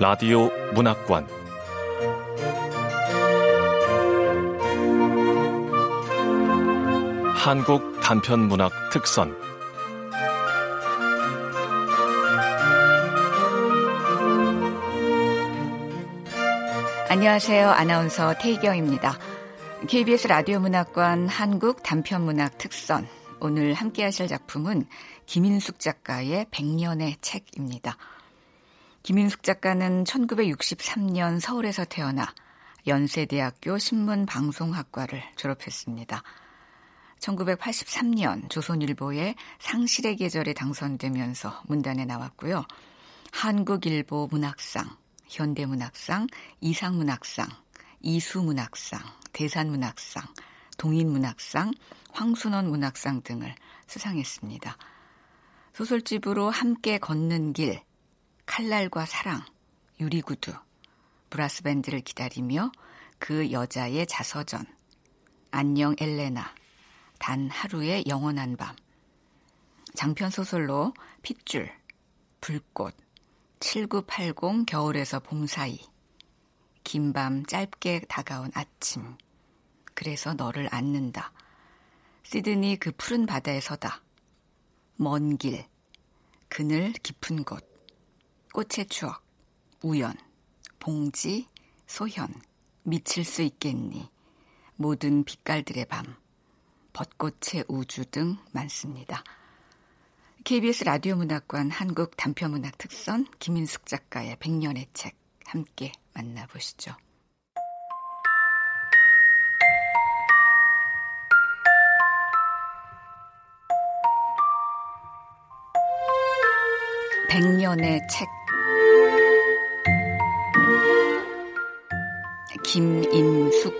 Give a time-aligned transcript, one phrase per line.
[0.00, 1.28] 라디오 문학관
[7.36, 9.36] 한국 단편 문학 특선
[17.10, 17.68] 안녕하세요.
[17.68, 19.18] 아나운서 태희경입니다.
[19.86, 23.06] KBS 라디오 문학관 한국 단편 문학 특선
[23.38, 24.86] 오늘 함께 하실 작품은
[25.26, 27.98] 김인숙 작가의 100년의 책입니다.
[29.02, 32.32] 김인숙 작가는 1963년 서울에서 태어나
[32.86, 36.22] 연세대학교 신문방송학과를 졸업했습니다.
[37.18, 42.64] 1983년 조선일보의 상실의 계절에 당선되면서 문단에 나왔고요.
[43.32, 44.96] 한국일보 문학상,
[45.28, 46.26] 현대문학상,
[46.60, 47.48] 이상문학상,
[48.00, 49.00] 이수문학상,
[49.32, 50.24] 대산문학상,
[50.76, 51.72] 동인문학상,
[52.12, 53.54] 황순원 문학상 등을
[53.86, 54.76] 수상했습니다.
[55.74, 57.80] 소설집으로 함께 걷는 길,
[58.50, 59.44] 칼날과 사랑,
[60.00, 60.52] 유리구두,
[61.30, 62.72] 브라스밴드를 기다리며
[63.20, 64.66] 그 여자의 자서전,
[65.52, 66.52] 안녕 엘레나,
[67.20, 68.74] 단 하루의 영원한 밤,
[69.94, 71.70] 장편 소설로 핏줄,
[72.40, 72.96] 불꽃,
[73.60, 75.78] 7980 겨울에서 봄 사이,
[76.82, 79.16] 긴 밤 짧게 다가온 아침,
[79.94, 81.32] 그래서 너를 안는다.
[82.24, 84.02] 시드니 그 푸른 바다에 서다.
[84.96, 85.64] 먼 길,
[86.48, 87.69] 그늘 깊은 곳,
[88.52, 89.22] 꽃의 추억,
[89.82, 90.16] 우연,
[90.80, 91.46] 봉지,
[91.86, 92.28] 소현,
[92.82, 94.08] 미칠 수 있겠니,
[94.74, 96.16] 모든 빛깔들의 밤,
[96.92, 99.22] 벚꽃의 우주 등 많습니다.
[100.42, 106.96] KBS 라디오 문학관 한국 단편문학 특선 김인숙 작가의 100년의 책 함께 만나보시죠.
[117.30, 118.39] 백년의 책
[122.72, 123.74] 김인숙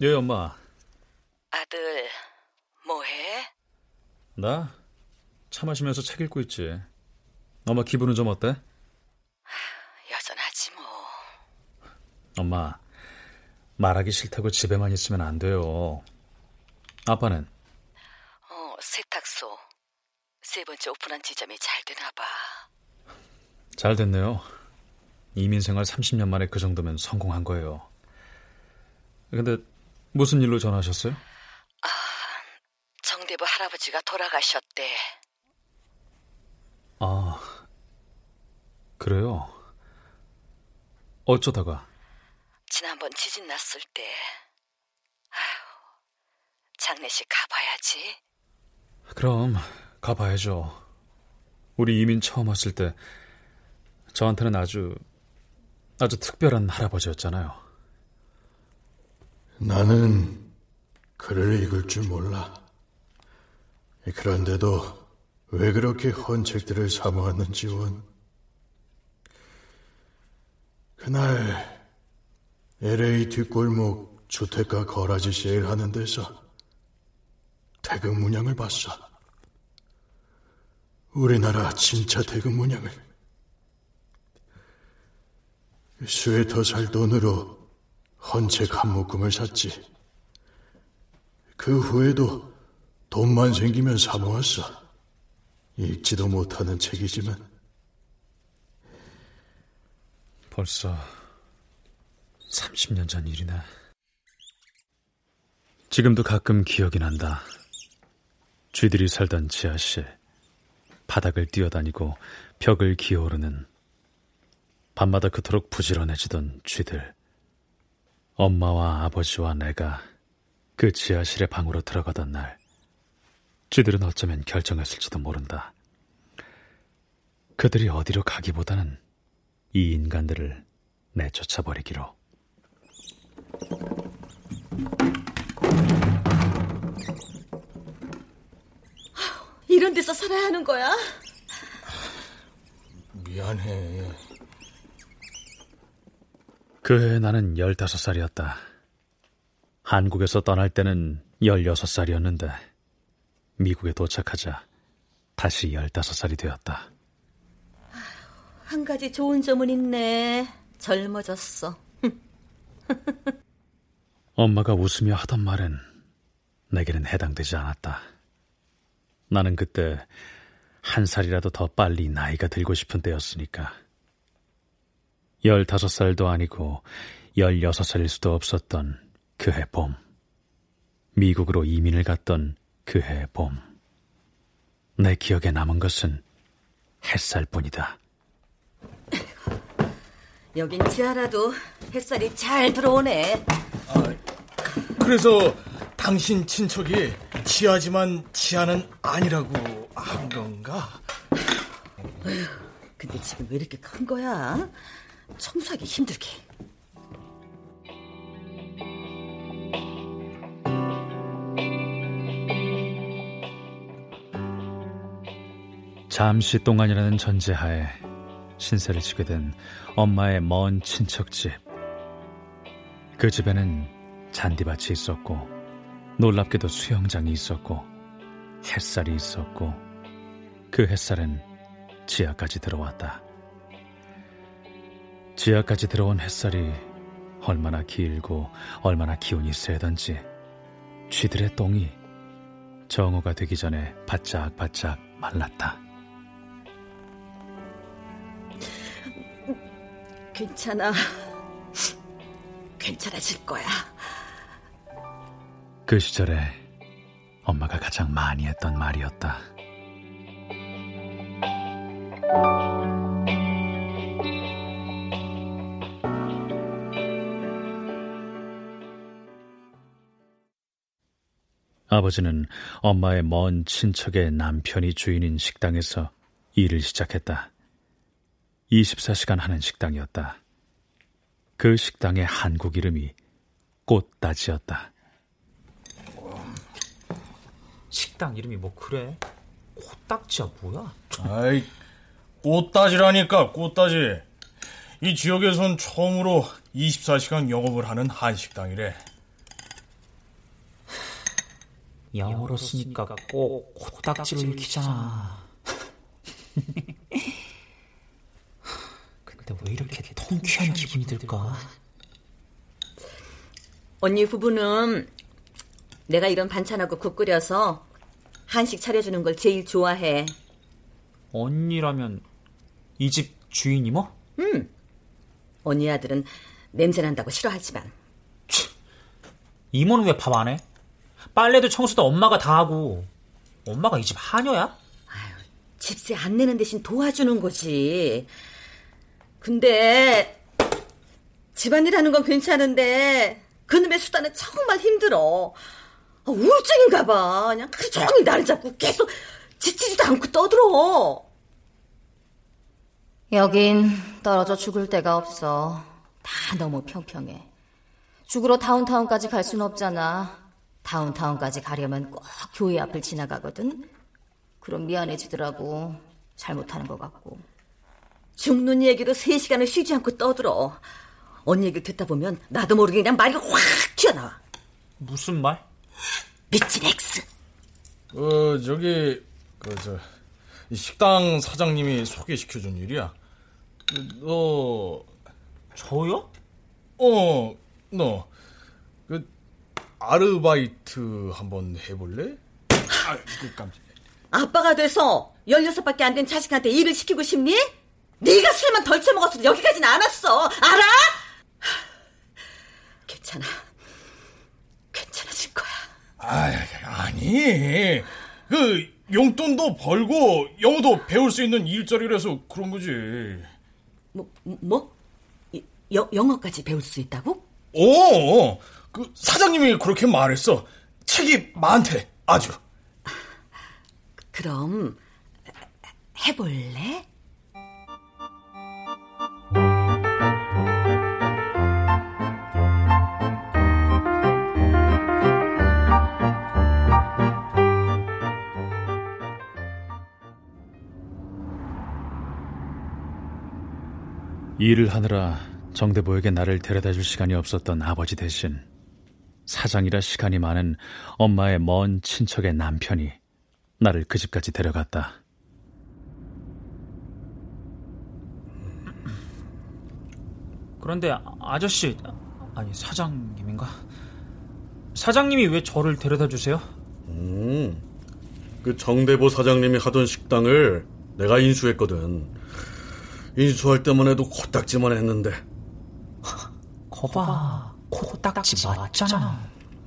[0.00, 0.56] 예, 엄마.
[1.50, 2.08] 아들,
[2.86, 3.46] 뭐해?
[4.36, 4.83] 나?
[5.54, 6.82] 차 마시면서 책 읽고 있지.
[7.64, 8.56] 엄마 기분은 좀 어때?
[10.10, 10.84] 여전하지 뭐.
[12.38, 12.76] 엄마,
[13.76, 16.02] 말하기 싫다고 집에만 있으면 안 돼요.
[17.06, 17.46] 아빠는?
[18.50, 19.56] 어, 세탁소.
[20.42, 22.24] 세 번째 오픈한 지점이 잘 되나 봐.
[23.76, 24.42] 잘 됐네요.
[25.36, 27.88] 이민 생활 30년 만에 그 정도면 성공한 거예요.
[29.30, 29.58] 근데
[30.10, 31.12] 무슨 일로 전화하셨어요?
[31.12, 31.88] 아,
[33.02, 34.96] 정대부 할아버지가 돌아가셨대.
[39.04, 39.46] 그래요?
[41.26, 41.86] 어쩌다가?
[42.70, 44.02] 지난번 지진 났을 때.
[45.28, 48.16] 아휴, 장례식 가봐야지.
[49.14, 49.56] 그럼
[50.00, 50.72] 가봐야죠.
[51.76, 52.94] 우리 이민 처음 왔을 때
[54.14, 54.94] 저한테는 아주
[56.00, 57.54] 아주 특별한 할아버지였잖아요.
[59.58, 60.50] 나는
[61.18, 62.54] 글을 읽을 줄 몰라.
[64.14, 65.06] 그런데도
[65.48, 68.13] 왜 그렇게 헌책들을 사모하는지 원.
[71.04, 71.92] 그날
[72.80, 76.42] LA 뒷골목 주택가 거라지 세일 하는 데서
[77.82, 78.90] 대금 문양을 봤어.
[81.12, 82.90] 우리나라 진짜 대금 문양을.
[86.08, 87.68] 스웨터 살 돈으로
[88.32, 89.84] 헌책 한 묶음을 샀지.
[91.58, 92.50] 그 후에도
[93.10, 94.62] 돈만 생기면 사 모았어.
[95.76, 97.53] 읽지도 못하는 책이지만.
[100.54, 100.96] 벌써
[102.52, 103.52] 30년 전 일이네.
[105.90, 107.40] 지금도 가끔 기억이 난다.
[108.72, 110.06] 쥐들이 살던 지하실,
[111.08, 112.16] 바닥을 뛰어다니고
[112.60, 113.66] 벽을 기어오르는
[114.94, 117.12] 밤마다 그토록 부지런해지던 쥐들.
[118.36, 120.00] 엄마와 아버지와 내가
[120.76, 122.58] 그 지하실의 방으로 들어가던 날,
[123.70, 125.72] 쥐들은 어쩌면 결정했을지도 모른다.
[127.56, 129.02] 그들이 어디로 가기보다는
[129.76, 130.64] 이 인간들을
[131.14, 132.14] 내쫓아 버리기로.
[139.68, 140.92] 이런 데서 살아야 하는 거야?
[143.26, 144.12] 미안해.
[146.80, 148.54] 그해 나는 15살이었다.
[149.82, 152.52] 한국에서 떠날 때는 16살이었는데
[153.56, 154.64] 미국에 도착하자
[155.34, 156.93] 다시 15살이 되었다.
[158.64, 160.48] 한 가지 좋은 점은 있네.
[160.78, 161.76] 젊어졌어.
[164.34, 165.78] 엄마가 웃으며 하던 말은
[166.70, 168.00] 내게는 해당되지 않았다.
[169.28, 170.04] 나는 그때
[170.80, 173.72] 한 살이라도 더 빨리 나이가 들고 싶은 때였으니까.
[175.44, 176.82] 15살도 아니고
[177.36, 178.98] 16살일 수도 없었던
[179.36, 179.94] 그해 봄.
[181.16, 183.58] 미국으로 이민을 갔던 그해 봄.
[184.96, 186.22] 내 기억에 남은 것은
[187.04, 187.98] 햇살 뿐이다.
[190.56, 191.52] 여긴 지하라도
[191.92, 193.44] 햇살이 잘 들어오네.
[193.88, 194.14] 아,
[195.00, 195.54] 그래서
[195.96, 197.12] 당신 친척이
[197.44, 200.88] 지하지만 지하는 아니라고 한 건가?
[202.96, 204.68] 근데 지금 왜 이렇게 큰 거야?
[205.38, 206.28] 청소하기 힘들게.
[216.08, 217.88] 잠시 동안이라는 전제하에
[218.64, 219.52] 신세를 지게 된
[219.94, 221.52] 엄마의 먼 친척집.
[223.18, 223.86] 그 집에는
[224.32, 225.38] 잔디밭이 있었고,
[226.18, 227.84] 놀랍게도 수영장이 있었고,
[228.64, 229.74] 햇살이 있었고,
[230.70, 231.40] 그 햇살은
[232.06, 233.22] 지하까지 들어왔다.
[235.36, 236.72] 지하까지 들어온 햇살이
[237.42, 238.48] 얼마나 길고
[238.82, 240.18] 얼마나 기운이 세던지
[241.10, 241.90] 쥐들의 똥이
[242.88, 245.83] 정오가 되기 전에 바짝바짝 말랐다.
[250.34, 250.92] 괜찮아.
[252.78, 253.64] 괜찮아질 거야.
[255.86, 256.36] 그 시절에
[257.44, 259.38] 엄마가 가장 많이 했던 말이었다.
[271.88, 272.46] 아버지는
[272.80, 276.10] 엄마의 먼 친척의 남편이 주인인 식당에서
[276.54, 277.53] 일을 시작했다.
[278.82, 280.38] 24시간 하는 식당이었다.
[281.56, 283.12] 그 식당의 한국 이름이
[283.84, 284.92] 꽃다지였다.
[287.90, 289.16] 식당 이름이 뭐 그래?
[289.76, 290.92] 꽃딱지야 뭐야?
[291.20, 291.64] 아이,
[292.42, 294.20] 꽃다지라니까 꽃다지.
[295.02, 296.44] 이 지역에선 처음으로
[296.74, 298.94] 24시간 영업을 하는 한식당이래.
[302.16, 305.44] 영어로 쓰니까 꼭 코딱지로 읽히잖아.
[309.46, 311.56] 근데 왜 이렇게 통쾌한 기분이 들까?
[314.00, 315.08] 언니 부부는
[316.06, 317.86] 내가 이런 반찬하고 국 끓여서
[318.46, 320.26] 한식 차려주는 걸 제일 좋아해.
[321.32, 322.20] 언니라면
[322.98, 324.14] 이 집 주인이 뭐?
[324.38, 324.68] 응.
[325.62, 326.24] 언니 아들은
[326.72, 327.90] 냄새 난다고 싫어하지만.
[329.72, 330.58] 이모는 왜 밥 안 해?
[331.34, 333.04] 빨래도 청소도 엄마가 다 하고.
[333.66, 334.76] 엄마가 이 집 하녀야?
[335.08, 335.34] 아유,
[335.78, 338.26] 집세 안 내는 대신 도와주는 거지.
[339.48, 340.42] 근데
[341.54, 345.52] 집안일 하는 건 괜찮은데 그놈의 수단은 정말 힘들어.
[346.24, 347.48] 아, 우울증인가 봐.
[347.48, 349.06] 그냥 하루 종일 나를 잡고 계속
[349.58, 351.26] 지치지도 않고 떠들어.
[353.32, 353.90] 여긴
[354.22, 355.84] 떨어져 죽을 데가 없어.
[356.22, 357.46] 다 너무 평평해.
[358.26, 360.38] 죽으러 downtown까지 갈 순 없잖아.
[360.84, 362.24] downtown까지 가려면 꼭
[362.54, 363.90] 교회 앞을 지나가거든.
[364.60, 365.94] 그럼 미안해지더라고.
[366.34, 367.36] 잘못하는 것 같고.
[368.36, 370.78] 죽는 얘기로 3시간을 쉬지 않고 떠들어.
[371.44, 373.44] 언니 얘기를 듣다 보면 나도 모르게 그냥 말이 확
[373.96, 374.40] 튀어나와.
[374.98, 375.62] 무슨 말?
[376.50, 377.22] 미친 엑스.
[378.14, 379.20] 어, 저기,
[379.58, 379.98] 그, 저,
[380.74, 383.12] 식당 사장님이 소개시켜준 일이야.
[384.20, 385.04] 너,
[385.74, 386.30] 저요?
[386.98, 387.54] 어,
[387.90, 388.26] 너,
[389.08, 389.28] 그,
[389.98, 392.36] 아르바이트 한번 해볼래?
[392.70, 393.84] 아, 그 깜짝이야.
[394.30, 397.54] 아빠가 돼서 16밖에 안 된 자식한테 일을 시키고 싶니?
[398.24, 400.46] 네가 술만 덜 처먹었어도 여기까지는 안 왔어.
[400.48, 400.82] 알아?
[403.06, 403.44] 괜찮아.
[404.92, 405.68] 괜찮아질 거야.
[406.18, 406.50] 아,
[406.84, 408.02] 아니.
[408.48, 412.88] 그 용돈도 벌고 영어도 배울 수 있는 일자리라서 그런 거지.
[414.12, 414.94] 뭐 뭐?
[415.92, 417.46] 여, 영어까지 배울 수 있다고?
[417.74, 418.58] 오,
[418.90, 420.66] 그 사장님이 그렇게 말했어.
[421.04, 422.08] 책이 많대.
[422.26, 422.52] 아주.
[424.30, 424.96] 그럼
[426.26, 427.06] 해볼래?
[444.58, 445.38] 일을 하느라
[445.72, 448.58] 정대보에게 나를 데려다 줄 시간이 없었던 아버지 대신
[449.46, 450.76] 사장이라 시간이 많은
[451.18, 453.10] 엄마의 먼 친척의 남편이
[453.80, 455.12] 나를 그 집까지 데려갔다.
[460.80, 461.96] 그런데 아- 아저씨,
[462.54, 463.66] 아니 사장님인가?
[464.94, 466.60] 사장님이 왜 저를 데려다 주세요?
[467.08, 467.76] 음,
[468.62, 472.33] 그 정대보 사장님이 하던 식당을 내가 인수했거든.
[473.36, 475.30] 인수할 때만 해도 코딱지만 했는데
[476.90, 479.38] 거봐, 코딱지 맞잖아.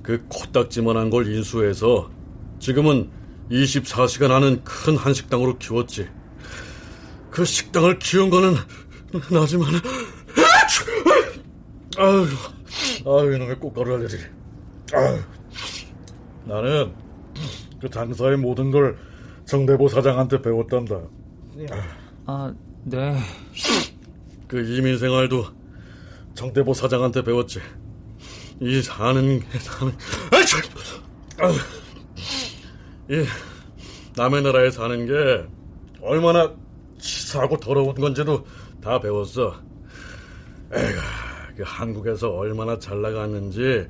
[0.02, 2.10] 그 코딱지만한 걸 인수해서
[2.58, 3.10] 지금은
[3.50, 6.08] 24시간 하는 큰 한식당으로 키웠지.
[7.30, 8.54] 그 식당을 키운 거는
[9.30, 9.68] 나지만
[11.98, 12.26] 아유,
[13.06, 14.24] 아유 이놈의 꽃가루 알레르기.
[14.94, 15.18] 아유,
[16.44, 16.94] 나는
[17.80, 18.96] 그 장사의 모든 걸
[19.46, 21.00] 정대보 사장한테 배웠단다.
[22.26, 22.54] 아,
[22.90, 23.18] 네.
[24.46, 25.44] 그 이민 생활도
[26.34, 27.60] 정대보 사장한테 배웠지.
[28.60, 29.92] 이 사는 게 사는.
[31.38, 31.54] 아유.
[33.10, 33.26] 이
[34.16, 35.46] 남의 나라에 사는 게
[36.00, 36.50] 얼마나
[36.98, 38.46] 치사하고 더러운 건지도
[38.82, 39.54] 다 배웠어.
[40.72, 41.00] 에가
[41.56, 43.86] 그 한국에서 얼마나 잘 나갔는지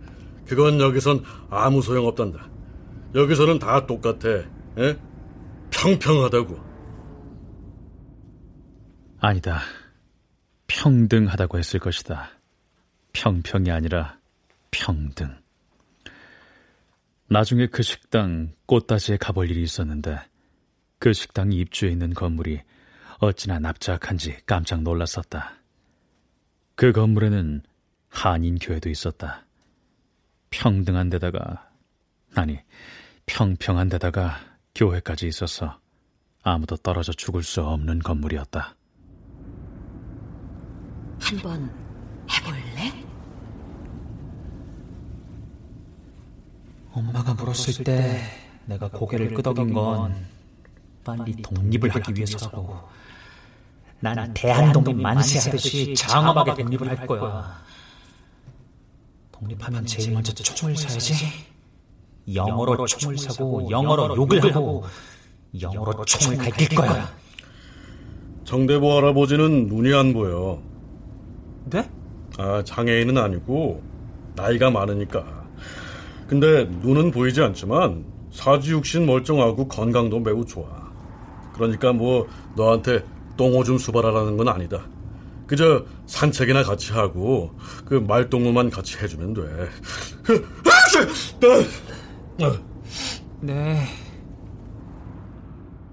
[0.47, 2.49] 그건 여기선 아무 소용 없단다.
[3.15, 4.29] 여기서는 다 똑같아.
[4.79, 4.97] 에?
[5.71, 6.68] 평평하다고.
[9.21, 9.63] 아니다.
[10.69, 12.31] 평등하다고 했을 것이다.
[13.13, 14.17] 평평이 아니라
[14.71, 15.37] 평등.
[17.29, 20.21] 나중에 그 식당 꽃다지에 가볼 일이 있었는데
[21.01, 22.61] 그 식당이 입주해 있는 건물이
[23.19, 25.55] 어찌나 납작한지 깜짝 놀랐었다.
[26.77, 27.63] 그 건물에는
[28.11, 29.45] 한인교회도 있었다.
[30.51, 31.69] 평등한 데다가,
[32.37, 32.61] 아니,
[33.27, 34.39] 평평한 데다가
[34.77, 35.81] 교회까지 있어서
[36.43, 38.78] 아무도 떨어져 죽을 수 없는 건물이었다.
[41.21, 41.71] 한번
[42.31, 42.93] 해볼래?
[46.93, 48.23] 엄마가 물었을 때
[48.67, 50.15] 내가 고개를 끄덕인 건
[51.05, 52.77] 빨리 독립을 하기 위해서라고.
[54.01, 57.63] 난 대한독립 만세하듯이 장엄하게 독립을 할 거야.
[59.33, 61.15] 독립하면 제일 먼저 총을 사야지.
[62.33, 64.85] 영어로 총을 사고 영어로 욕을 하고
[65.61, 67.11] 영어로 총을 갈길 거야.
[68.45, 70.63] 정대보 할아버지는 눈이 안 보여.
[71.71, 71.89] 네?
[72.39, 73.83] 아, 장애인은 아니고
[74.35, 75.25] 나이가 많으니까.
[76.29, 80.67] 근데 눈은 보이지 않지만 사지육신 멀쩡하고 건강도 매우 좋아.
[81.55, 83.03] 그러니까 뭐 너한테
[83.37, 84.85] 똥오 줌 수발하라는 건 아니다.
[85.47, 87.51] 그저 산책이나 같이 하고
[87.87, 89.43] 그 말동무만 같이 해주면 돼.
[93.41, 93.85] 네.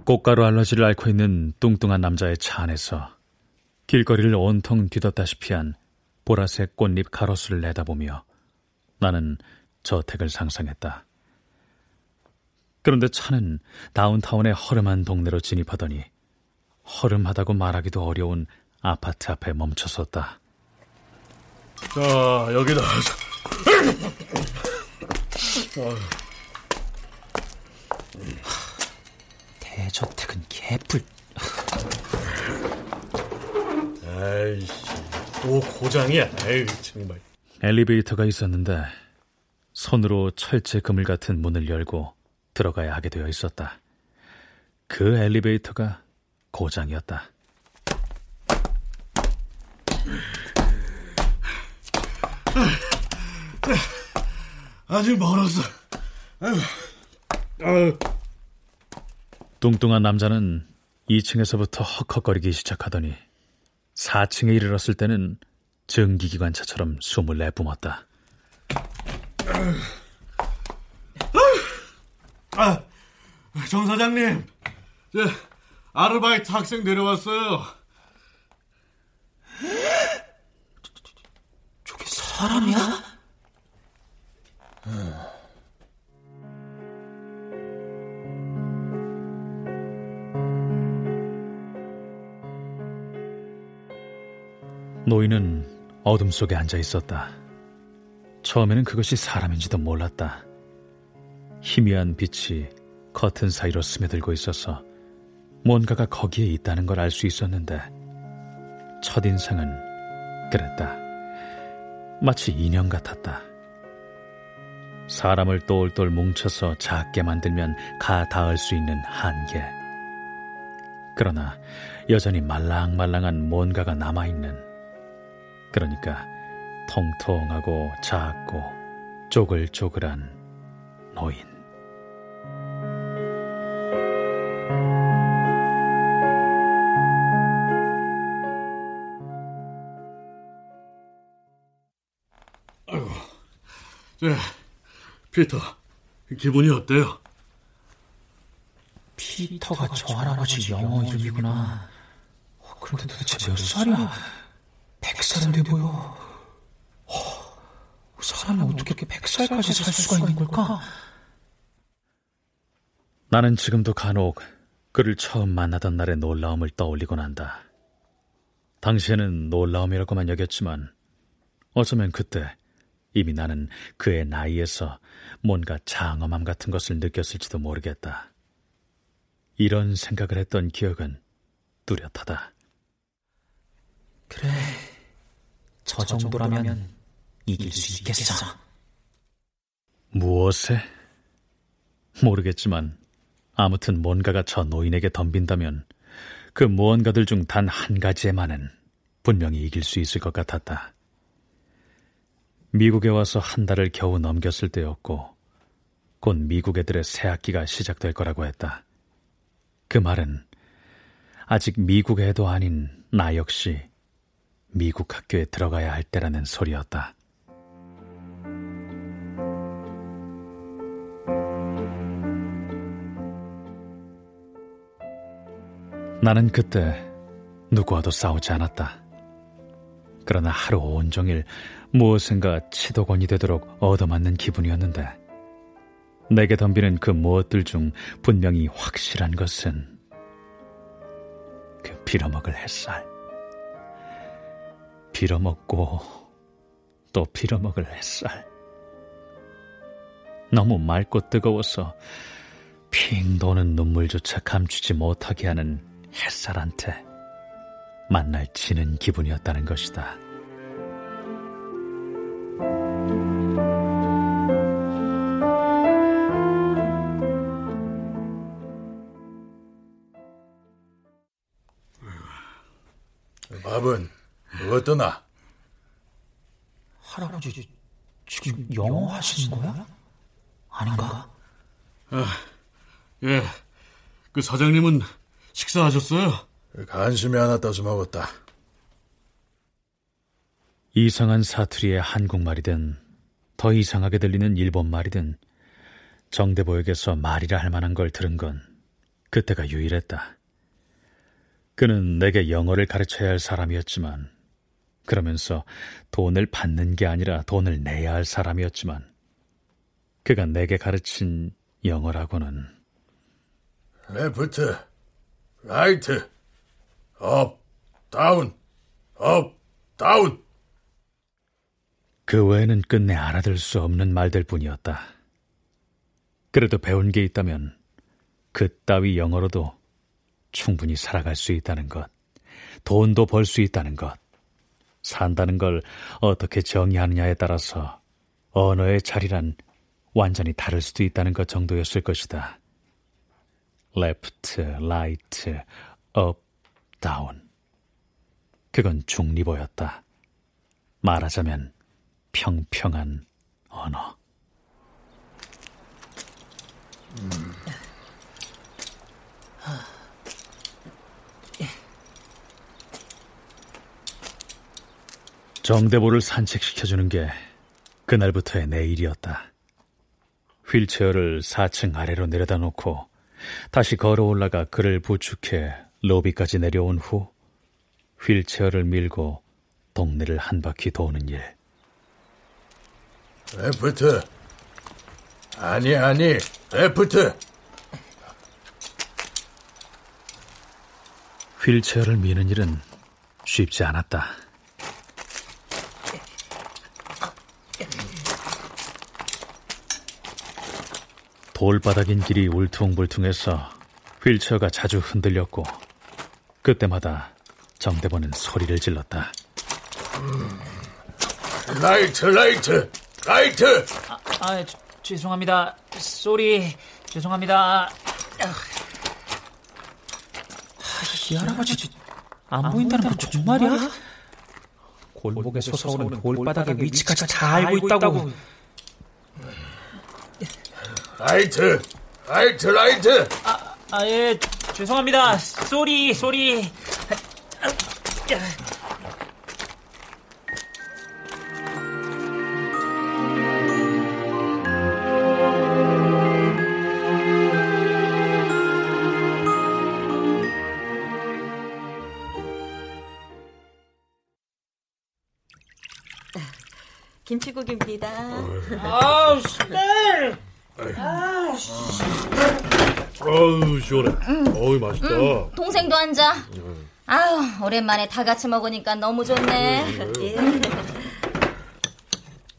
[0.03, 3.14] 꽃가루 알러지를 앓고 있는 뚱뚱한 남자의 차 안에서
[3.87, 5.75] 길거리를 온통 뒤덮다시피 한
[6.25, 8.23] 보라색 꽃잎 가로수를 내다보며
[8.99, 9.37] 나는
[9.83, 11.05] 저택을 상상했다.
[12.81, 13.59] 그런데 차는
[13.93, 16.03] 다운타운의 허름한 동네로 진입하더니
[16.85, 18.45] 허름하다고 말하기도 어려운
[18.81, 20.39] 아파트 앞에 멈춰섰다.
[21.93, 22.81] 자, 여기다.
[29.59, 31.01] 대저택은 개뿔.
[34.15, 34.71] 아이씨,
[35.41, 36.29] 또 고장이야.
[36.47, 37.19] 에이, 정말.
[37.61, 38.83] 엘리베이터가 있었는데
[39.73, 42.13] 손으로 철제 그물 같은 문을 열고
[42.53, 43.79] 들어가야 하게 되어 있었다.
[44.87, 46.01] 그 엘리베이터가
[46.51, 47.29] 고장이었다.
[54.87, 55.61] 아직 멀었어.
[59.59, 60.67] 뚱뚱한 남자는
[61.09, 63.15] 2층에서부터 헉헉거리기 시작하더니
[63.95, 65.37] 4층에 이르렀을 때는
[65.87, 68.05] 증기기관차처럼 숨을 내뿜었다.
[72.57, 72.81] 아,
[73.69, 74.45] 정 사장님,
[75.13, 75.19] 저
[75.93, 77.63] 아르바이트 학생 내려왔어요.
[81.83, 83.03] 저게 사람이야?
[95.15, 95.65] 노인은
[96.03, 97.29] 어둠 속에 앉아 있었다.
[98.43, 100.43] 처음에는 그것이 사람인지도 몰랐다.
[101.61, 102.67] 희미한 빛이
[103.13, 104.83] 커튼 사이로 스며들고 있어서
[105.63, 107.79] 뭔가가 거기에 있다는 걸 알 수 있었는데
[109.01, 110.97] 첫인상은 그랬다.
[112.21, 113.41] 마치 인형 같았다.
[115.07, 119.63] 사람을 똘똘 뭉쳐서 작게 만들면 가 닿을 수 있는 한계.
[121.15, 121.57] 그러나
[122.09, 124.74] 여전히 말랑말랑한 뭔가가 남아있는
[125.75, 126.25] 그러니까
[126.87, 128.63] 통통하고 작고
[129.29, 131.43] 쪼글쪼글한 노인.
[142.87, 143.09] 아이고,
[144.21, 144.37] 네,
[145.31, 145.57] 피터,
[146.39, 147.19] 기분이 어때요?
[149.17, 151.89] 피터가 저 할아버지 영어 이름이구나.
[152.79, 154.44] 그런데 도대체 몇 살이야?
[155.05, 155.85] 백 살은 돼 보여.
[155.85, 157.13] 어,
[158.19, 160.79] 사람이 어떻게 백 살까지 살 수가 있는 걸까?
[163.29, 164.41] 나는 지금도 간혹
[164.91, 167.61] 그를 처음 만나던 날의 놀라움을 떠올리곤 한다.
[168.79, 170.91] 당시에는 놀라움이라고만 여겼지만
[171.73, 172.55] 어쩌면 그때
[173.13, 174.99] 이미 나는 그의 나이에서
[175.41, 178.31] 뭔가 장엄함 같은 것을 느꼈을지도 모르겠다.
[179.57, 181.21] 이런 생각을 했던 기억은
[181.85, 182.53] 뚜렷하다.
[184.27, 184.49] 그래,
[185.85, 186.89] 저 정도라면
[187.45, 188.33] 이길 수 있겠어.
[190.11, 190.79] 무엇에?
[192.23, 192.97] 모르겠지만
[193.53, 195.85] 아무튼 뭔가가 저 노인에게 덤빈다면
[196.53, 198.69] 그 무언가들 중 단 한 가지에만은
[199.23, 200.93] 분명히 이길 수 있을 것 같았다.
[202.71, 205.35] 미국에 와서 한 달을 겨우 넘겼을 때였고
[206.19, 208.83] 곧 미국 애들의 새 학기가 시작될 거라고 했다.
[209.87, 210.43] 그 말은
[211.45, 213.81] 아직 미국 애도 아닌 나 역시
[214.77, 217.15] 미국 학교에 들어가야 할 때라는 소리였다.
[226.21, 227.09] 나는 그때
[227.71, 229.01] 누구와도 싸우지 않았다.
[230.25, 231.45] 그러나 하루 온종일
[231.91, 235.07] 무엇인가 치도건이 되도록 얻어맞는 기분이었는데
[236.31, 239.97] 내게 덤비는 그 무엇들 중 분명히 확실한 것은
[241.81, 243.14] 그 빌어먹을 햇살.
[245.15, 246.01] 빌어먹고
[247.13, 248.45] 또 빌어먹을 햇살.
[250.51, 251.95] 너무 맑고 뜨거워서
[252.91, 255.81] 핑 도는 눈물조차 감추지 못하게 하는
[256.13, 257.01] 햇살한테
[258.09, 260.17] 만날 지는 기분이었다는 것이다.
[273.63, 274.09] 밥은
[274.63, 275.23] 뭐 떠나?
[277.01, 277.67] 할아버지
[278.25, 279.85] 지금 영어 하시는 거야?
[280.69, 281.31] 아닌가?
[282.09, 282.25] 아,
[283.23, 283.41] 예.
[284.31, 285.01] 그 사장님은
[285.53, 286.47] 식사하셨어요?
[286.87, 288.27] 간심히 하나 따서 먹었다.
[290.93, 292.97] 이상한 사투리의 한국말이든
[293.57, 295.37] 더 이상하게 들리는 일본말이든
[296.31, 298.61] 정대보에게서 말이라 할 만한 걸 들은 건
[299.29, 300.37] 그때가 유일했다.
[301.75, 304.34] 그는 내게 영어를 가르쳐야 할 사람이었지만
[305.05, 305.63] 그러면서
[306.11, 309.13] 돈을 받는 게 아니라 돈을 내야 할 사람이었지만
[310.23, 311.51] 그가 내게 가르친
[311.83, 312.65] 영어라고는
[314.09, 314.75] Left,
[315.63, 316.29] right,
[317.19, 317.59] up,
[318.09, 318.53] down,
[319.15, 319.59] up,
[319.97, 320.43] down.
[322.25, 324.99] 그 외에는 끝내 알아들을 수 없는 말들 뿐이었다.
[326.51, 327.77] 그래도 배운 게 있다면
[328.51, 329.75] 그 따위 영어로도
[330.51, 332.09] 충분히 살아갈 수 있다는 것,
[332.83, 334.17] 돈도 벌 수 있다는 것,
[335.05, 335.83] 산다는 걸
[336.19, 338.01] 어떻게 정의하느냐에 따라서
[338.51, 339.55] 언어의 자리란
[340.15, 342.59] 완전히 다를 수도 있다는 것 정도였을 것이다.
[343.95, 345.51] left, right,
[346.17, 346.41] up,
[346.99, 347.47] down.
[348.71, 350.03] 그건 중립어였다.
[351.01, 351.71] 말하자면
[352.31, 353.25] 평평한
[353.69, 354.17] 언어.
[357.19, 357.53] 음.
[365.65, 367.27] 정대보를 산책시켜주는 게
[368.05, 369.45] 그날부터의 내 일이었다.
[370.67, 373.09] 휠체어를 4층 아래로 내려다 놓고
[373.71, 375.73] 다시 걸어 올라가 그를 부축해
[376.03, 377.31] 로비까지 내려온 후
[378.21, 379.41] 휠체어를 밀고
[379.95, 381.41] 동네를 한 바퀴 도는 일.
[383.57, 384.21] Left.
[385.57, 386.37] 아니, 아니,
[386.73, 387.35] left.
[391.65, 392.79] 휠체어를 미는 일은
[393.45, 394.44] 쉽지 않았다.
[401.65, 403.71] 돌바닥인 길이 울퉁불퉁해서
[404.23, 405.63] 휠체어가 자주 흔들렸고
[406.61, 407.31] 그때마다
[407.79, 409.31] 정대본은 소리를 질렀다.
[410.19, 410.59] 음,
[411.81, 412.91] right, right,
[413.25, 413.83] right.
[414.07, 415.75] 아, 아 저, 죄송합니다.
[415.97, 416.71] Sorry,
[417.07, 417.89] 죄송합니다.
[417.89, 417.89] 아,
[421.31, 421.89] 이 할아버지
[422.47, 423.89] 안 보인다는 거 정말이야?
[425.15, 428.29] 골목에 솟아오는 돌바닥의 위치까지 다 알고 있다고.
[431.17, 431.81] Right,
[432.27, 433.27] right, right.
[433.43, 434.37] 아, 아, 예,
[434.73, 435.37] 죄송합니다.
[435.37, 436.71] Sorry, sorry.
[457.25, 458.07] 김치국입니다.
[458.83, 459.41] 아우,
[460.77, 460.93] 네.
[463.21, 464.11] 어우, 시원해.
[464.55, 465.49] 어우, 맛있다.
[465.55, 466.33] 동생도 앉아.
[467.07, 469.85] 아유, 오랜만에 다 같이 먹으니까 너무 좋네.
[470.21, 470.35] 예.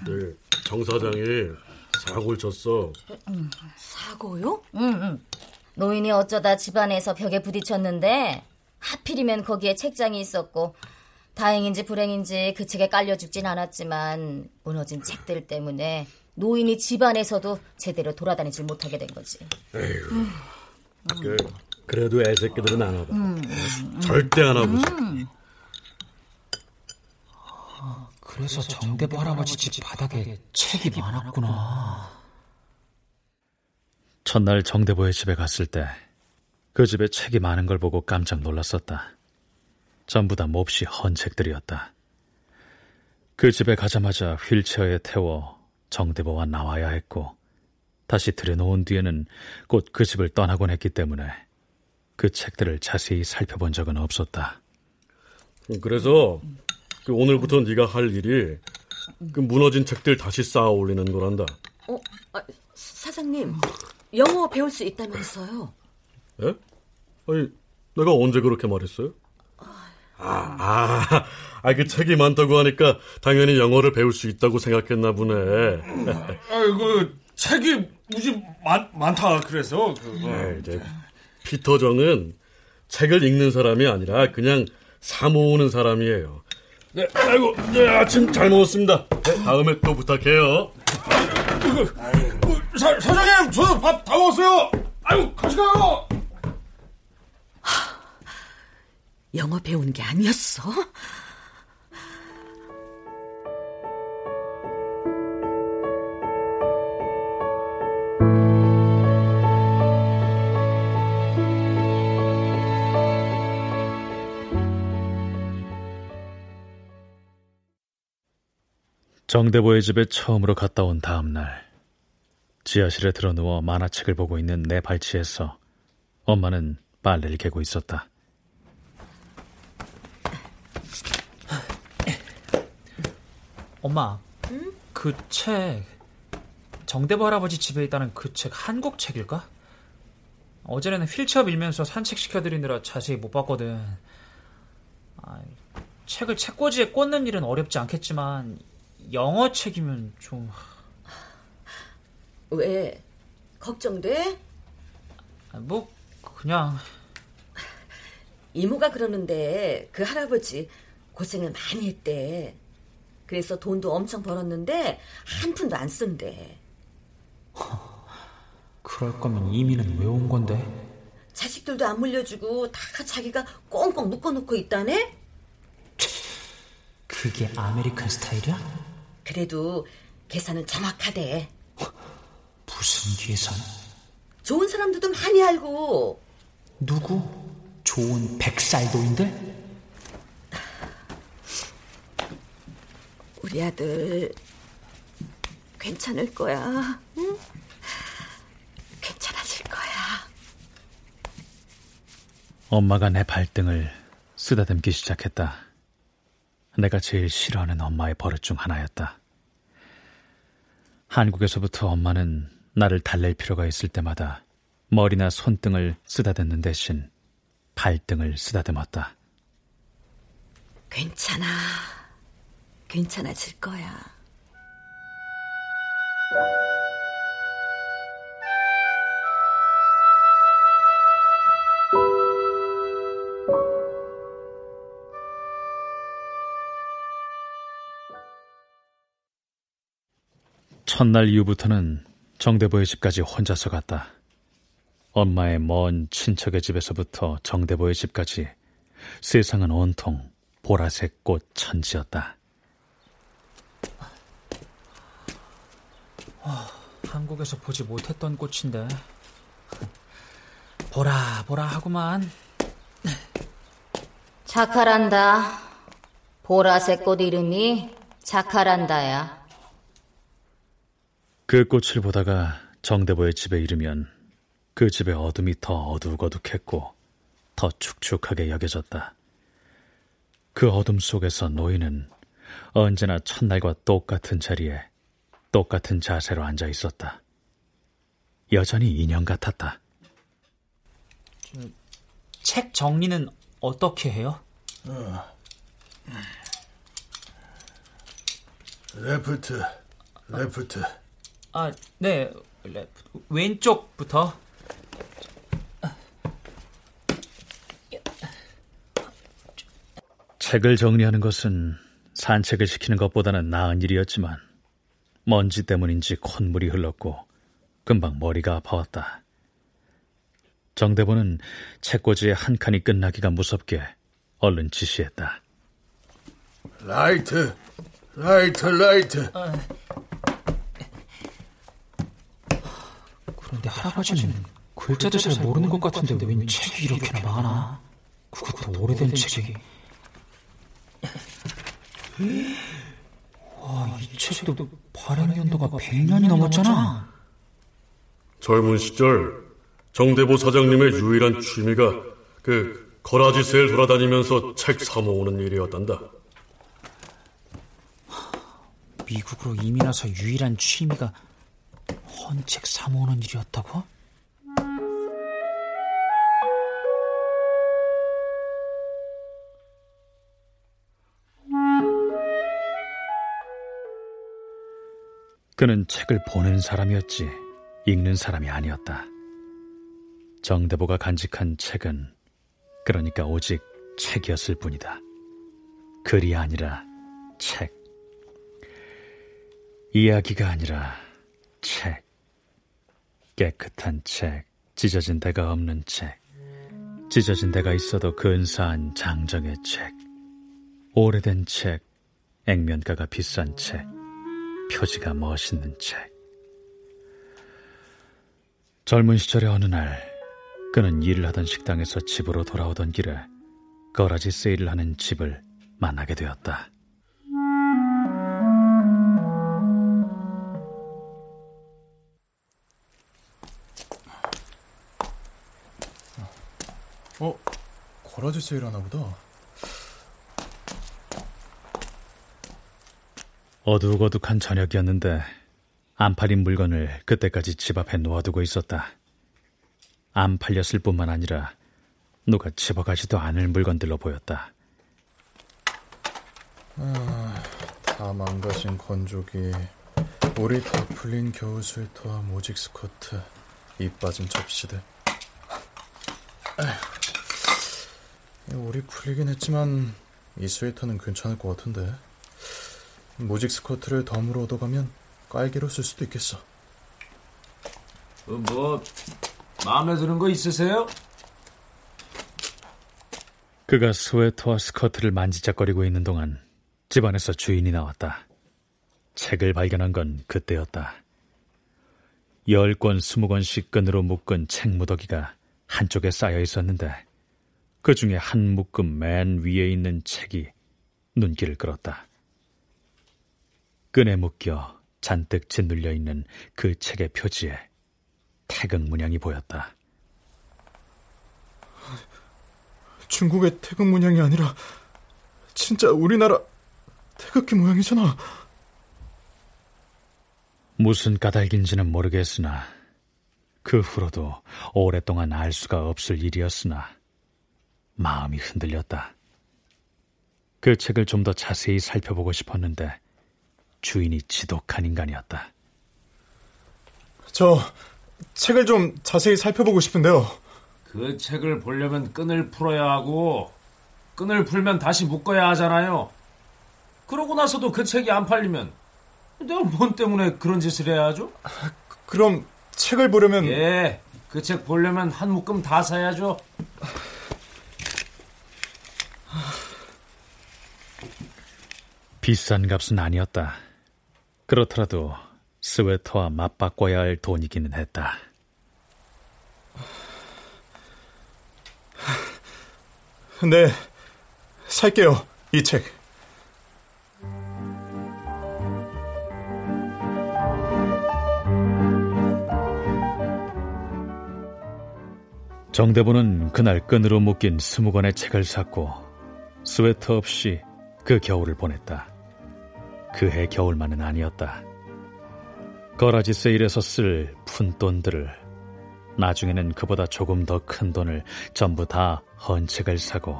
[0.06, 0.32] 네,
[0.64, 1.20] 정 사장이
[2.06, 2.92] 사고를 쳤어.
[3.76, 4.62] 사고요?
[4.76, 5.20] 응, 응.
[5.74, 8.42] 노인이 어쩌다 집안에서 벽에 부딪혔는데
[8.78, 10.74] 하필이면 거기에 책장이 있었고
[11.34, 18.98] 다행인지 불행인지 그 책에 깔려 죽진 않았지만 무너진 책들 때문에 노인이 집안에서도 제대로 돌아다니질 못하게
[18.98, 19.38] 된 거지.
[19.74, 20.26] 에휴.
[21.20, 21.36] 그,
[21.86, 24.00] 그래도 애새끼들은 안 와봐.
[24.00, 25.26] 절대 안 와보지.
[28.20, 32.16] 그래서 정대부 할아버지 집 바닥에 책이 많았구나.
[34.24, 35.86] 첫날 정대보의 집에 갔을 때
[36.76, 39.16] 그 집에 책이 많은 걸 보고 깜짝 놀랐었다.
[40.06, 41.94] 전부 다 몹시 헌 책들이었다.
[43.34, 45.55] 그 집에 가자마자 휠체어에 태워
[45.90, 47.36] 정대보와 나와야 했고
[48.06, 49.26] 다시 들여놓은 뒤에는
[49.68, 51.28] 곧 그 집을 떠나곤 했기 때문에
[52.16, 54.60] 그 책들을 자세히 살펴본 적은 없었다.
[55.82, 56.40] 그래서
[57.04, 58.56] 그 오늘부터 네가 할 일이
[59.32, 61.44] 그 무너진 책들 다시 쌓아 올리는 거란다.
[61.88, 61.98] 어,
[62.32, 62.42] 아,
[62.74, 63.54] 사장님,
[64.14, 65.72] 영어 배울 수 있다면서요?
[66.42, 66.54] 예?
[67.28, 67.48] 아니,
[67.96, 69.12] 내가 언제 그렇게 말했어요?
[69.58, 71.24] 아, 아,
[71.62, 75.34] 아, 그 책이 많다고 하니까 당연히 영어를 배울 수 있다고 생각했나 보네.
[76.50, 80.28] 아이고 책이 무지 많, 많다 그래서 그거.
[80.28, 80.80] 네, 이제
[81.44, 82.34] 피터 정은
[82.88, 84.64] 책을 읽는 사람이 아니라 그냥
[85.00, 86.42] 사 모으는 사람이에요.
[86.92, 89.06] 네, 아이고, 네, 아침 잘 먹었습니다.
[89.24, 90.72] 네, 다음에 또 부탁해요.
[91.60, 94.70] 그, 사, 사장님 저도 밥 다 먹었어요.
[95.02, 96.08] 아이고 같이 가요.
[99.36, 100.62] 영어 배우는 게 아니었어?
[119.26, 121.66] 정대보의 집에 처음으로 갔다 온 다음 날
[122.64, 125.58] 지하실에 들어누워 만화책을 보고 있는 내 발치에서
[126.24, 128.08] 엄마는 빨래를 개고 있었다.
[133.86, 134.18] 엄마,
[134.92, 135.84] 그 책,
[136.86, 139.48] 정대부 할아버지 집에 있다는 그 책 한국 책일까?
[140.64, 143.80] 어제는 휠체어 밀면서 산책시켜드리느라 자세히 못 봤거든.
[145.18, 145.40] 아,
[146.06, 148.58] 책을 책꽂이에 꽂는 일은 어렵지 않겠지만,
[149.12, 150.50] 영어 책이면 좀.
[152.50, 153.00] 왜?
[153.60, 154.36] 걱정돼?
[155.52, 155.88] 아, 뭐,
[156.22, 156.76] 그냥.
[158.52, 160.68] 이모가 그러는데 그 할아버지
[161.12, 162.56] 고생을 많이 했대.
[163.26, 166.58] 그래서 돈도 엄청 벌었는데 한 푼도 안 쓴대.
[168.82, 170.64] 그럴 거면 이민은 왜 온 건데?
[171.32, 175.16] 자식들도 안 물려주고 다 자기가 꽁꽁 묶어놓고 있다네?
[177.06, 178.58] 그게 American 스타일이야?
[179.24, 179.86] 그래도
[180.28, 181.48] 계산은 정확하대.
[182.66, 183.54] 무슨 계산?
[184.42, 186.20] 좋은 사람들도 많이 알고.
[186.80, 187.22] 누구?
[187.84, 189.65] 좋은 백 살 노인들?
[193.46, 194.32] 우리 아들
[195.78, 197.00] 괜찮을 거야.
[197.16, 197.38] 응?
[199.00, 200.28] 괜찮아질 거야.
[202.68, 203.88] 엄마가 내 발등을
[204.34, 205.54] 쓰다듬기 시작했다.
[206.76, 209.20] 내가 제일 싫어하는 엄마의 버릇 중 하나였다.
[211.06, 214.44] 한국에서부터 엄마는 나를 달랠 필요가 있을 때마다
[214.88, 217.08] 머리나 손등을 쓰다듬는 대신
[217.76, 219.14] 발등을 쓰다듬었다.
[220.90, 221.95] 괜찮아.
[222.88, 224.16] 괜찮아질 거야.
[240.86, 242.04] 첫날 이후부터는
[242.38, 244.08] 정대보의 집까지 혼자서 갔다.
[245.12, 248.48] 엄마의 먼 친척의 집에서부터 정대보의 집까지
[249.20, 250.30] 세상은 온통
[250.62, 252.35] 보라색 꽃 천지였다.
[257.08, 258.88] 한국에서 보지 못했던 꽃인데
[260.92, 262.28] 보라 보라 하구만.
[264.44, 265.60] 자카란다.
[266.42, 267.90] 보라색 꽃 이름이
[268.22, 269.46] 자카란다야.
[271.46, 274.08] 그 꽃을 보다가 정대보의 집에 이르면
[274.74, 276.94] 그 집의 어둠이 더 어둑어둑했고
[277.56, 279.14] 더 축축하게 여겨졌다.
[280.52, 282.08] 그 어둠 속에서 노인은
[282.72, 284.82] 언제나 첫날과 똑같은 자리에
[285.56, 287.22] 똑같은 자세로 앉아 있었다.
[288.52, 289.80] 여전히 인형 같았다.
[292.42, 293.26] 책 정리는
[293.60, 294.38] 어떻게 해요?
[298.96, 299.62] 레프트,
[300.28, 300.82] 레프트.
[301.54, 302.30] 아, 네.
[303.30, 304.38] 왼쪽부터.
[310.38, 311.78] 책을 정리하는 것은
[312.12, 314.45] 산책을 시키는 것보다는 나은 일이었지만
[315.26, 317.18] 먼지 때문인지 콧물이 흘렀고
[317.84, 319.22] 금방 머리가 아파왔다.
[320.76, 321.38] 정대본은
[321.80, 323.82] 책꽂이의 한 칸이 끝나기가 무섭게
[324.38, 325.42] 얼른 지시했다.
[326.80, 327.52] Right,
[328.14, 329.32] right, right.
[333.36, 334.32] 그런데 할아버지는
[334.76, 337.80] 글자도 잘 모르는 것 같은데 웬 책이 이렇게나 많아?
[338.30, 339.54] 그것도 오래된 책이.
[344.16, 347.08] 책도 발행 연도가 100년이 넘었잖아.
[348.40, 349.46] 젊은 시절
[349.92, 352.02] 정대보 사장님의 유일한 취미가
[352.42, 356.00] 그 거라지 세일 돌아다니면서 책 사모으는 일이었단다.
[359.06, 361.12] 미국으로 이민 와서 유일한 취미가
[362.18, 363.82] 헌책 사모으는 일이었다고?
[375.56, 377.26] 그는 책을 보는 사람이었지
[377.86, 379.06] 읽는 사람이 아니었다.
[380.42, 382.12] 정대보가 간직한 책은
[382.84, 383.62] 그러니까 오직
[383.96, 385.00] 책이었을 뿐이다.
[386.04, 386.84] 글이 아니라
[387.38, 387.74] 책.
[389.94, 390.94] 이야기가 아니라
[391.62, 392.04] 책.
[393.36, 396.20] 깨끗한 책, 찢어진 데가 없는 책.
[397.10, 399.90] 찢어진 데가 있어도 근사한 장정의 책.
[400.94, 401.80] 오래된 책,
[402.46, 403.95] 액면가가 비싼 책.
[404.72, 406.12] 표지가 멋있는 책.
[408.84, 410.00] 젊은 시절의 어느 날,
[410.72, 413.18] 그는 일을 하던 식당에서 집으로 돌아오던 길에
[413.94, 415.42] 거라지 세일을 하는 집을
[415.78, 416.70] 만나게 되었다.
[427.18, 427.38] 어,
[428.04, 429.25] 거라지 세일하나 보다.
[433.66, 435.20] 어둑어둑한 저녁이었는데
[435.96, 438.86] 안 팔린 물건을 그때까지 집 앞에 놓아두고 있었다.
[440.12, 441.52] 안 팔렸을 뿐만 아니라
[442.26, 444.52] 누가 집어가지도 않을 물건들로 보였다.
[446.76, 447.42] 아,
[447.82, 449.50] 다 망가진 건조기,
[450.38, 453.20] 우리 다 풀린 겨울 스웨터와 모직 스커트,
[453.80, 454.80] 이 빠진 접시들.
[458.54, 459.92] 우리 풀리긴 했지만
[460.38, 462.05] 이 스웨터는 괜찮을 것 같은데.
[463.18, 464.90] 모직 스커트를 덤으로 얻어가면
[465.28, 466.38] 깔개로 쓸 수도 있겠어.
[468.26, 468.82] 어, 뭐
[469.64, 470.86] 마음에 드는 거 있으세요?
[473.66, 476.40] 그가 스웨터와 스커트를 만지작거리고 있는 동안
[476.88, 478.26] 집안에서 주인이 나왔다.
[479.16, 480.94] 책을 발견한 건 그때였다.
[482.48, 485.34] 열 권, 스무 권씩 끈으로 묶은 책 무더기가
[485.66, 486.94] 한쪽에 쌓여 있었는데
[487.82, 490.48] 그 중에 한 묶음 맨 위에 있는 책이
[491.16, 492.06] 눈길을 끌었다.
[493.90, 497.58] 끈에 묶여 잔뜩 짓눌려 있는 그 책의 표지에
[498.48, 499.74] 태극 문양이 보였다.
[503.08, 504.54] 중국의 태극 문양이 아니라
[505.54, 506.38] 진짜 우리나라
[507.18, 508.16] 태극기 모양이잖아.
[510.76, 512.64] 무슨 까닭인지는 모르겠으나
[513.62, 514.42] 그 후로도
[514.74, 516.88] 오랫동안 알 수가 없을 일이었으나
[517.94, 519.14] 마음이 흔들렸다.
[520.60, 523.00] 그 책을 좀 더 자세히 살펴보고 싶었는데
[523.86, 525.46] 주인이 지독한 인간이었다.
[527.30, 527.60] 저
[528.34, 530.28] 책을 좀 자세히 살펴보고 싶은데요.
[530.90, 533.52] 그 책을 보려면 끈을 풀어야 하고
[534.16, 536.10] 끈을 풀면 다시 묶어야 하잖아요.
[537.06, 538.72] 그러고 나서도 그 책이 안 팔리면
[539.42, 541.30] 내가 뭔 때문에 그런 짓을 해야 하죠?
[542.06, 546.38] 그럼 책을 보려면 예, 그 책 보려면 한 묶음 다 사야죠.
[552.20, 553.54] 비싼 값은 아니었다.
[554.46, 555.12] 그렇더라도
[555.60, 558.14] 스웨터와 맞바꿔야 할 돈이기는 했다.
[563.42, 563.68] 네,
[564.68, 565.84] 살게요, 이 책.
[575.72, 578.90] 정대부는 그날 끈으로 묶인 스무 권의 책을 샀고
[579.64, 580.62] 스웨터 없이
[581.04, 582.15] 그 겨울을 보냈다.
[583.16, 584.62] 그해 겨울만은 아니었다.
[585.96, 588.28] 거라지 세일에서 쓸 푼돈들을
[589.18, 591.24] 나중에는 그보다 조금 더 큰 돈을
[591.54, 593.38] 전부 다 헌책을 사고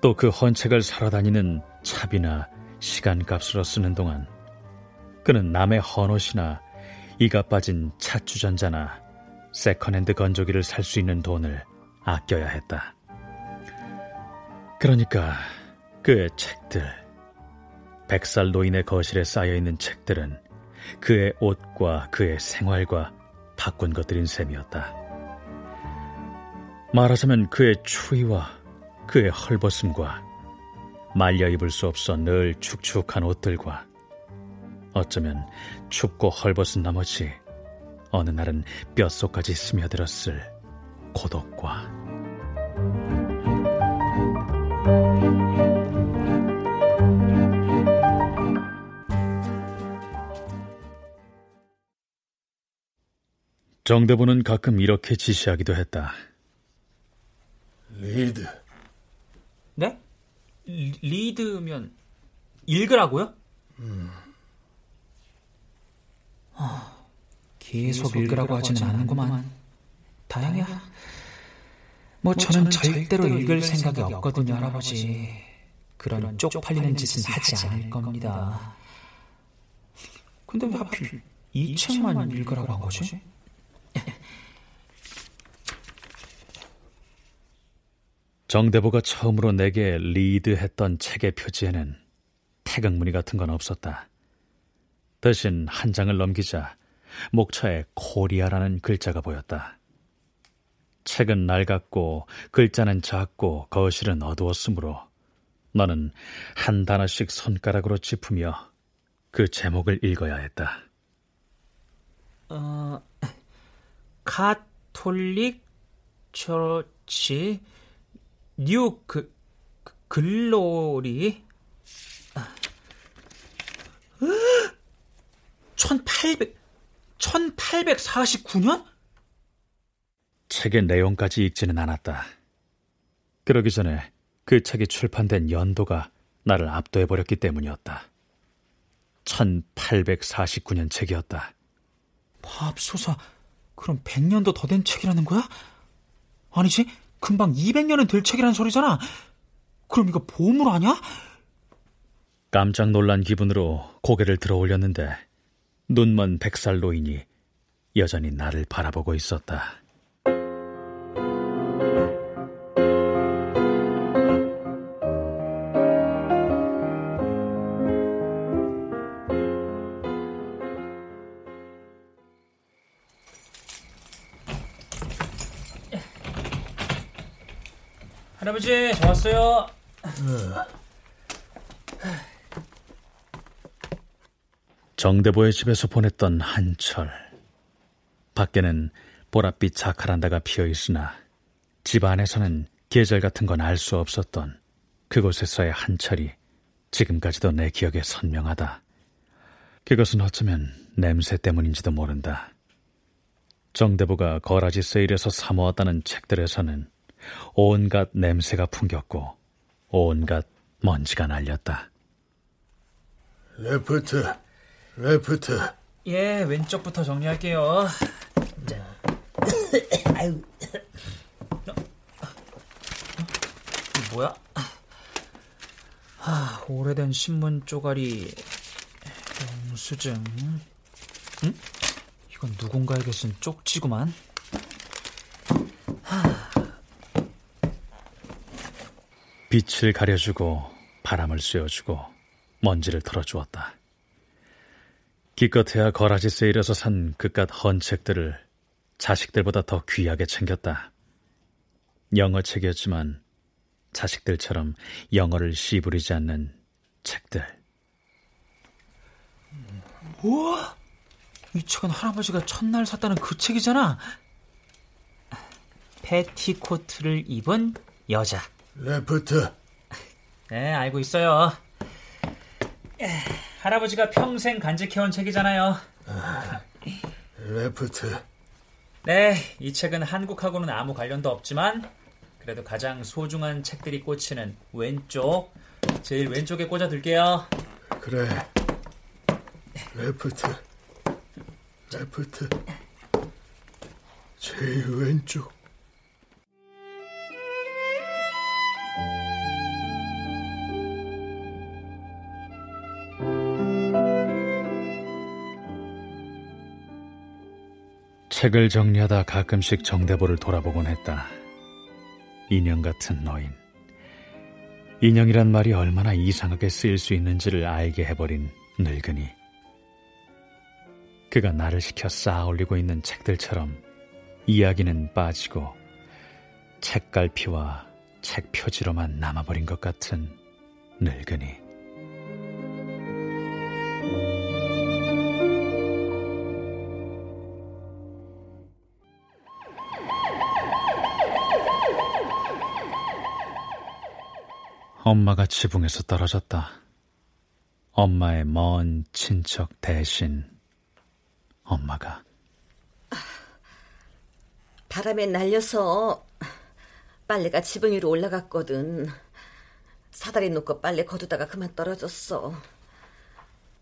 [0.00, 4.26] 또 그 헌책을 사러 다니는 차비나 시간값으로 쓰는 동안
[5.22, 6.62] 그는 남의 헌옷이나
[7.18, 8.98] 이가 빠진 차주전자나
[9.52, 11.62] secondhand 건조기를 살 수 있는 돈을
[12.04, 12.94] 아껴야 했다.
[14.80, 15.34] 그러니까
[16.02, 16.82] 그의 책들,
[18.10, 20.36] 백살 노인의 거실에 쌓여 있는 책들은
[20.98, 23.12] 그의 옷과 그의 생활과
[23.56, 24.92] 바꾼 것들인 셈이었다.
[26.92, 28.50] 말하자면 그의 추위와
[29.06, 30.24] 그의 헐벗음과
[31.14, 33.86] 말려 입을 수 없어 늘 축축한 옷들과
[34.92, 35.46] 어쩌면
[35.88, 37.30] 춥고 헐벗은 나머지
[38.10, 38.64] 어느 날은
[38.96, 40.42] 뼛속까지 스며들었을
[41.14, 41.88] 고독과
[53.90, 56.12] 정대부는 가끔 이렇게 지시하기도 했다.
[57.88, 58.46] Read.
[59.74, 59.98] 네?
[60.64, 61.92] Read면
[62.66, 63.34] 읽으라고요?
[63.80, 64.12] 음.
[66.54, 67.08] 어,
[67.58, 69.50] 계속 읽으라고 하지는 않는구만.
[70.28, 70.66] 다행이야.
[70.66, 70.80] 뭐,
[72.20, 75.34] 뭐 저는 절대로 읽을 생각이 없거든요, 할아버지.
[75.96, 78.76] 그런 쪽팔리는 짓은 하지 않을 겁니다.
[80.46, 81.20] 근데 왜 하필
[81.52, 83.20] 이 책만 읽으라고 한 거지?
[88.48, 91.96] 정대보가 처음으로 내게 read했던 책의 표지에는
[92.64, 94.08] 태극무늬 같은 건 없었다.
[95.20, 96.76] 대신 한 장을 넘기자
[97.32, 99.78] 목차에 코리아라는 글자가 보였다.
[101.04, 105.00] 책은 낡았고 글자는 작고 거실은 어두웠으므로
[105.72, 106.10] 너는
[106.56, 108.70] 한 단어씩 손가락으로 짚으며
[109.30, 110.80] 그 제목을 읽어야 했다.
[112.48, 113.00] 어,
[114.24, 115.62] Catholic
[116.32, 117.60] Church
[118.56, 119.34] New 그,
[119.82, 121.44] 그 Glory
[125.76, 126.60] 1800
[127.18, 128.84] 1849년?
[130.48, 132.24] 책의 내용까지 읽지는 않았다.
[133.44, 134.12] 그러기 전에
[134.44, 136.10] 그 책이 출판된 연도가
[136.42, 138.02] 나를 압도해 버렸기 때문이었다.
[139.24, 141.52] 1849년 책이었다.
[142.42, 143.16] 밥소사,
[143.80, 145.48] 그럼 100년도 더 된 책이라는 거야?
[146.52, 146.86] 아니지,
[147.18, 148.98] 금방 200년은 될 책이란 소리잖아.
[149.88, 151.00] 그럼 이거 보물 아니야?
[152.50, 155.08] 깜짝 놀란 기분으로 고개를 들어 올렸는데
[155.88, 157.24] 눈먼 백살 노인이
[157.96, 159.79] 여전히 나를 바라보고 있었다.
[178.70, 179.66] 저 왔어요.
[184.96, 187.10] 정대보의 집에서 보냈던 한철.
[188.34, 188.90] 밖에는
[189.32, 191.14] 보랏빛 자카란다가 피어 있으나
[191.82, 194.60] 집 안에서는 계절 같은 건 알 수 없었던
[195.08, 196.30] 그곳에서의 한철이
[196.92, 198.82] 지금까지도 내 기억에 선명하다.
[199.84, 202.52] 그것은 어쩌면 냄새 때문인지도 모른다.
[203.72, 206.88] 정대보가 garage sale에서 사모았다는 책들에서는
[207.54, 209.36] 온갖 냄새가 풍겼고
[209.88, 210.46] 온갖
[210.82, 211.90] 먼지가 날렸다.
[213.58, 214.34] Left,
[214.96, 215.58] left.
[216.06, 217.86] 예, 왼쪽부터 정리할게요.
[218.66, 218.96] 자,
[220.14, 220.40] 아유,
[221.68, 221.74] 어?
[223.98, 224.34] 이 뭐야?
[226.20, 228.34] 아, 오래된 신문 쪼가리,
[229.68, 230.14] 영수증.
[231.44, 231.54] 응?
[232.32, 234.12] 이건 누군가에게 쓴 쪽지구만.
[239.50, 240.62] 빛을 가려주고
[241.02, 241.98] 바람을 쐬어주고
[242.60, 243.74] 먼지를 털어주었다.
[245.34, 248.38] 기껏해야 거라지 세 일에서 산 그깟 헌책들을
[248.98, 250.92] 자식들보다 더 귀하게 챙겼다.
[252.16, 253.22] 영어 책이었지만
[253.92, 254.74] 자식들처럼
[255.12, 256.54] 영어를 씨부리지 않는
[257.02, 257.44] 책들.
[260.22, 260.76] 우와!
[261.54, 263.98] 이 책은 할아버지가 첫날 샀다는 그 책이잖아.
[266.02, 267.74] 패티코트를 입은
[268.10, 268.40] 여자.
[268.82, 269.52] Left.
[270.50, 271.52] 네, 알고 있어요.
[273.60, 275.76] 할아버지가 평생 간직해온 책이잖아요.
[276.06, 276.60] 아,
[277.38, 278.18] Left.
[279.04, 281.90] 네, 이 책은 한국하고는 아무 관련도 없지만
[282.38, 285.52] 그래도 가장 소중한 책들이 꽂히는 왼쪽,
[286.02, 287.46] 제일 왼쪽에 꽂아둘게요.
[288.00, 288.28] 그래.
[289.94, 290.46] 레프트.
[291.92, 292.48] 레프트.
[294.38, 295.52] 제일 왼쪽.
[308.40, 311.26] 책을 정리하다 가끔씩 정대보를 돌아보곤 했다.
[312.48, 313.50] 인형 같은 노인.
[315.02, 319.28] 인형이란 말이 얼마나 이상하게 쓰일 수 있는지를 알게 해버린 늙은이.
[321.30, 323.76] 그가 나를 시켜 쌓아 올리고 있는 책들처럼
[324.46, 325.74] 이야기는 빠지고
[326.80, 327.86] 책갈피와
[328.22, 330.30] 책 표지로만 남아버린 것 같은
[330.98, 331.59] 늙은이.
[345.10, 346.70] 엄마가 지붕에서 떨어졌다.
[347.90, 350.48] 엄마의 먼 친척 대신
[351.64, 352.22] 엄마가
[354.88, 356.24] 바람에 날려서
[357.26, 359.08] 빨래가 지붕 위로 올라갔거든.
[360.12, 362.52] 사다리 놓고 빨래 거두다가 그만 떨어졌어.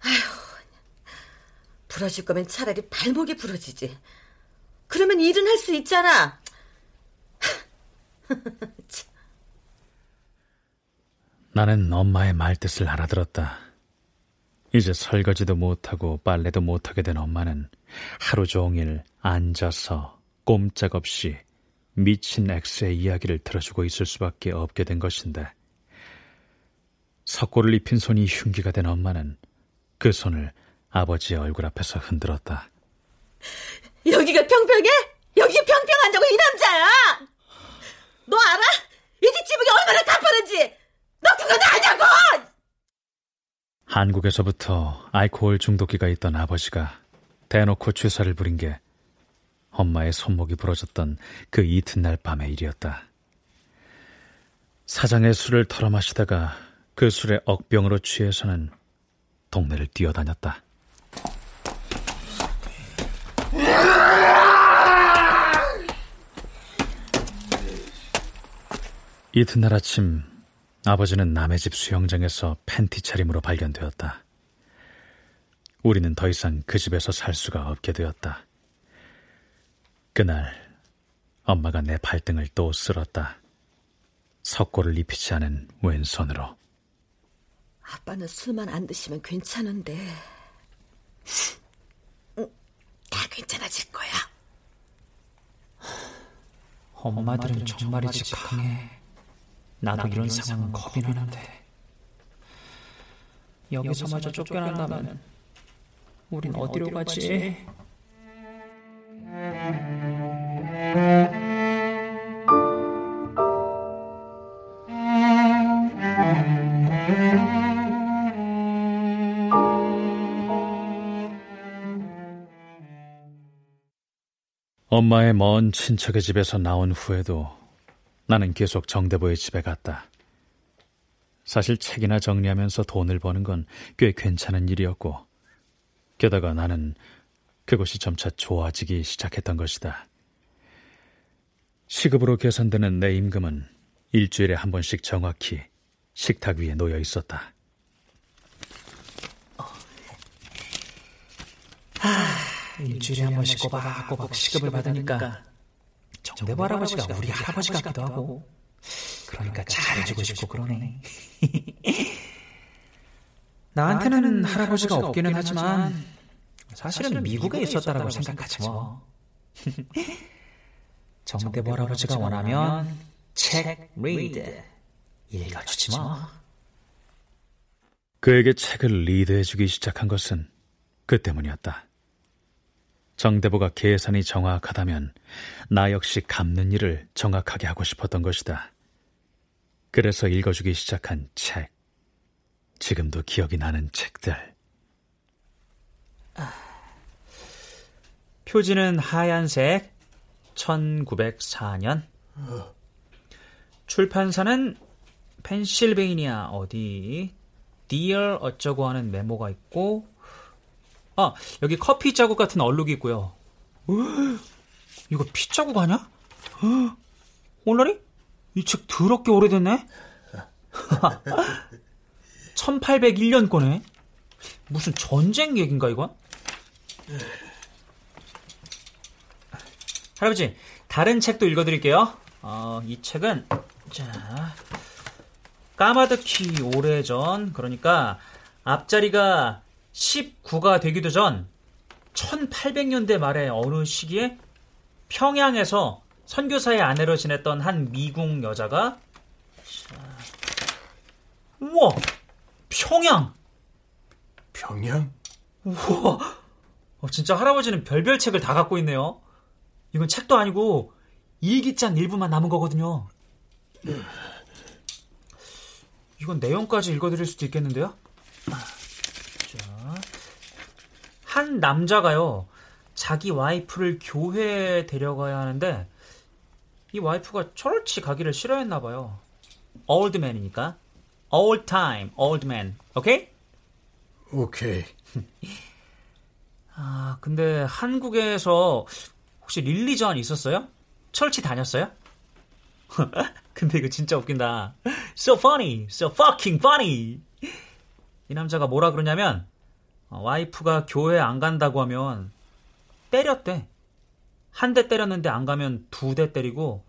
[0.00, 0.20] 아휴,
[1.88, 3.98] 부러질 거면 차라리 발목이 부러지지.
[4.86, 6.40] 그러면 일은 할 수 있잖아.
[11.58, 13.58] 나는 엄마의 말뜻을 알아들었다.
[14.72, 17.68] 이제 설거지도 못하고 빨래도 못하게 된 엄마는
[18.20, 21.36] 하루 종일 앉아서 꼼짝없이
[21.94, 25.48] 미친 엑스의 이야기를 들어주고 있을 수밖에 없게 된 것인데
[27.24, 29.36] 석고를 입힌 손이 흉기가 된 엄마는
[29.98, 30.52] 그 손을
[30.90, 32.70] 아버지의 얼굴 앞에서 흔들었다.
[34.06, 34.88] 여기가 평평해?
[35.38, 36.86] 여기 평평한다고 이 남자야!
[38.26, 38.62] 너 알아?
[39.22, 40.87] 이 집 지붕이 얼마나 가파른지!
[41.20, 42.04] 너 그건 아냐고!
[43.84, 46.98] 한국에서부터 알코올 중독기가 있던 아버지가
[47.48, 48.78] 대놓고 주사를 부린 게
[49.70, 51.18] 엄마의 손목이 부러졌던
[51.50, 53.04] 그 이튿날 밤의 일이었다.
[54.86, 56.56] 사장의 술을 털어 마시다가
[56.94, 58.70] 그 술에 억병으로 취해서는
[59.50, 60.62] 동네를 뛰어다녔다.
[69.32, 70.22] 이튿날 아침
[70.88, 74.24] 아버지는 남의 집 수영장에서 팬티 차림으로 발견되었다.
[75.82, 78.46] 우리는 더 이상 그 집에서 살 수가 없게 되었다.
[80.14, 80.50] 그날
[81.44, 83.38] 엄마가 내 발등을 또 쓸었다.
[84.42, 86.56] 석고를 입히지 않은 왼손으로.
[87.82, 89.94] 아빠는 술만 안 드시면 괜찮은데
[93.10, 94.10] 다 괜찮아질 거야.
[96.94, 98.97] 엄마들은 정말이지 강해.
[99.80, 101.40] 나도 이런 상황은 겁이 나는데.
[103.70, 105.20] 여기서마저 쫓겨난다면
[106.30, 107.56] 우린 어디로 가지?
[124.90, 127.58] 엄마의 먼 친척의 집에서 나온 후에도
[128.28, 130.06] 나는 계속 정대보의 집에 갔다.
[131.46, 133.64] 사실 책이나 정리하면서 돈을 버는 건
[133.96, 135.26] 꽤 괜찮은 일이었고,
[136.18, 136.94] 게다가 나는
[137.64, 140.06] 그것이 점차 좋아지기 시작했던 것이다.
[141.86, 143.66] 시급으로 계산되는 내 임금은
[144.12, 145.62] 일주일에 한 번씩 정확히
[146.12, 147.54] 식탁 위에 놓여 있었다.
[151.98, 155.47] 하, 일주일에 한 번씩 꼬박꼬박 시급을 받으니까
[156.36, 158.48] 정대부 할아버지가 우리 할아버지 같기도 하고
[159.26, 161.00] 그러니까 잘해주고 싶고 그러네.
[163.72, 166.04] 나한테는 할아버지가 없기는 하지만
[166.74, 169.06] 사실은 미국에 있었다라고 생각하지 뭐.
[171.24, 172.96] 정대부 할아버지가 원하면
[173.34, 174.62] 책 리드
[175.30, 176.18] 읽어주지 뭐.
[178.20, 180.48] 그에게 책을 리드해주기 시작한 것은
[181.06, 181.87] 그 때문이었다.
[183.18, 185.12] 정대보가 계산이 정확하다면
[185.70, 188.72] 나 역시 갚는 일을 정확하게 하고 싶었던 것이다.
[189.90, 191.68] 그래서 읽어주기 시작한 책.
[192.78, 194.54] 지금도 기억이 나는 책들.
[198.44, 199.92] 표지는 하얀색
[200.54, 202.02] 1904년
[203.88, 204.76] 출판사는
[205.42, 207.34] 펜실베이니아 어디
[207.88, 210.06] Dear 어쩌고 하는 메모가 있고
[211.18, 213.34] 아 여기 커피 자국 같은 얼룩이 있고요
[215.10, 216.08] 이거 피 자국 아냐?
[217.64, 217.98] 오늘이?
[218.54, 219.84] 이책 더럽게 오래됐네
[222.54, 223.82] 1801년 거네
[224.68, 226.14] 무슨 전쟁 얘긴가 이건?
[230.20, 230.56] 할아버지
[230.86, 233.48] 다른 책도 읽어드릴게요 어, 이 책은
[233.90, 234.54] 자
[235.74, 238.20] 까마득히 오래전 그러니까
[238.62, 239.62] 앞자리가
[239.98, 241.48] 19가 되기도 전
[242.14, 244.38] 1800년대 말에 어느 시기에
[245.08, 248.98] 평양에서 선교사의 아내로 지냈던 한 미국 여자가
[249.64, 250.18] 자,
[251.60, 251.90] 우와
[252.68, 253.34] 평양.
[254.52, 255.12] 평양?
[255.64, 256.38] 우와.
[257.00, 259.20] 어, 진짜 할아버지는 별별 책을 다 갖고 있네요.
[259.92, 260.92] 이건 책도 아니고
[261.40, 263.08] 일기장 일부만 남은 거거든요.
[266.20, 267.94] 이건 내용까지 읽어드릴 수도 있겠는데요?
[268.50, 268.77] 자,
[271.28, 272.48] 한 남자가요
[272.94, 275.86] 자기 와이프를 교회에 데려가야 하는데
[276.92, 279.20] 이 와이프가 철없이 가기를 싫어했나 봐요.
[279.86, 280.76] old man이니까
[281.30, 282.76] old time, old man.
[282.96, 283.28] 오케이?
[284.32, 284.84] 오케이.
[286.74, 288.86] 아, 근데 한국에서
[289.42, 290.66] 혹시 릴리전 있었어요?
[291.12, 291.90] 철치 다녔어요?
[293.52, 294.74] 근데 이거 진짜 웃긴다.
[295.14, 297.20] So funny, so fucking funny.
[298.28, 299.46] 이 남자가 뭐라 그러냐면
[300.10, 302.32] 와이프가 교회 안 간다고 하면
[303.10, 303.66] 때렸대.
[304.52, 306.84] 한 대 때렸는데 안 가면 두 대 때리고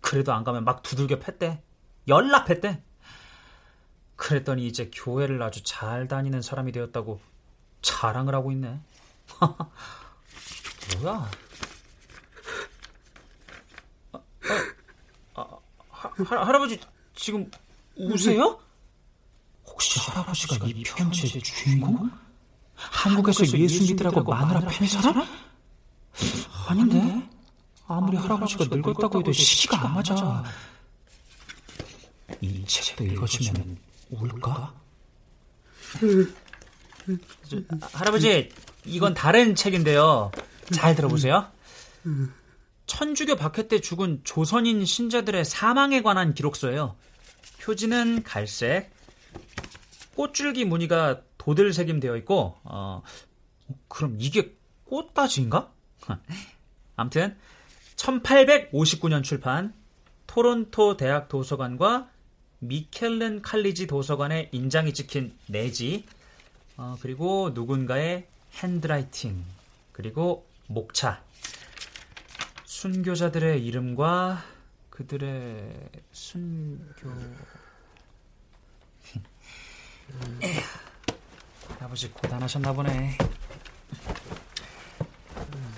[0.00, 1.62] 그래도 안 가면 막 두들겨 팼대.
[2.06, 2.82] 연락했대.
[4.16, 7.20] 그랬더니 이제 교회를 아주 잘 다니는 사람이 되었다고
[7.82, 8.80] 자랑을 하고 있네.
[11.00, 11.30] 뭐야?
[14.12, 14.18] 아,
[15.34, 15.58] 아, 아,
[15.90, 16.10] 하,
[16.46, 16.80] 할아버지
[17.14, 17.50] 지금
[17.96, 18.58] 우세요?
[19.66, 22.10] 혹시 할아버지가 이 편지의 주인공?
[22.78, 25.26] 한국에서 예수 믿으라고 마누라 팬 사람?
[26.68, 27.28] 아닌데?
[27.86, 30.44] 아무리 할아버지가 늙었다고 해도 시기가 안 맞아.
[32.40, 33.78] 이 책도 읽어주면
[34.10, 34.74] 울까?
[37.92, 38.50] 할아버지,
[38.84, 40.30] 이건 다른 책인데요.
[40.70, 41.50] 잘 들어보세요.
[42.86, 46.96] 천주교 박해 때 죽은 조선인 신자들의 사망에 관한 기록서예요.
[47.60, 48.90] 표지는 갈색,
[50.14, 53.02] 꽃줄기 무늬가 도들색임 되어 있고, 어,
[53.88, 55.72] 그럼 이게 꽃다지인가?
[56.96, 57.38] 아무튼
[57.96, 59.72] 1859년 출판
[60.26, 62.10] 토론토 대학 도서관과
[62.58, 66.04] 미켈렌 칼리지 도서관의 인장이 찍힌 내지
[66.76, 69.42] 어, 그리고 누군가의 핸드라이팅
[69.92, 71.24] 그리고 목차
[72.64, 74.44] 순교자들의 이름과
[74.90, 77.08] 그들의 순교
[81.80, 83.18] 아버지 고단하셨나 보네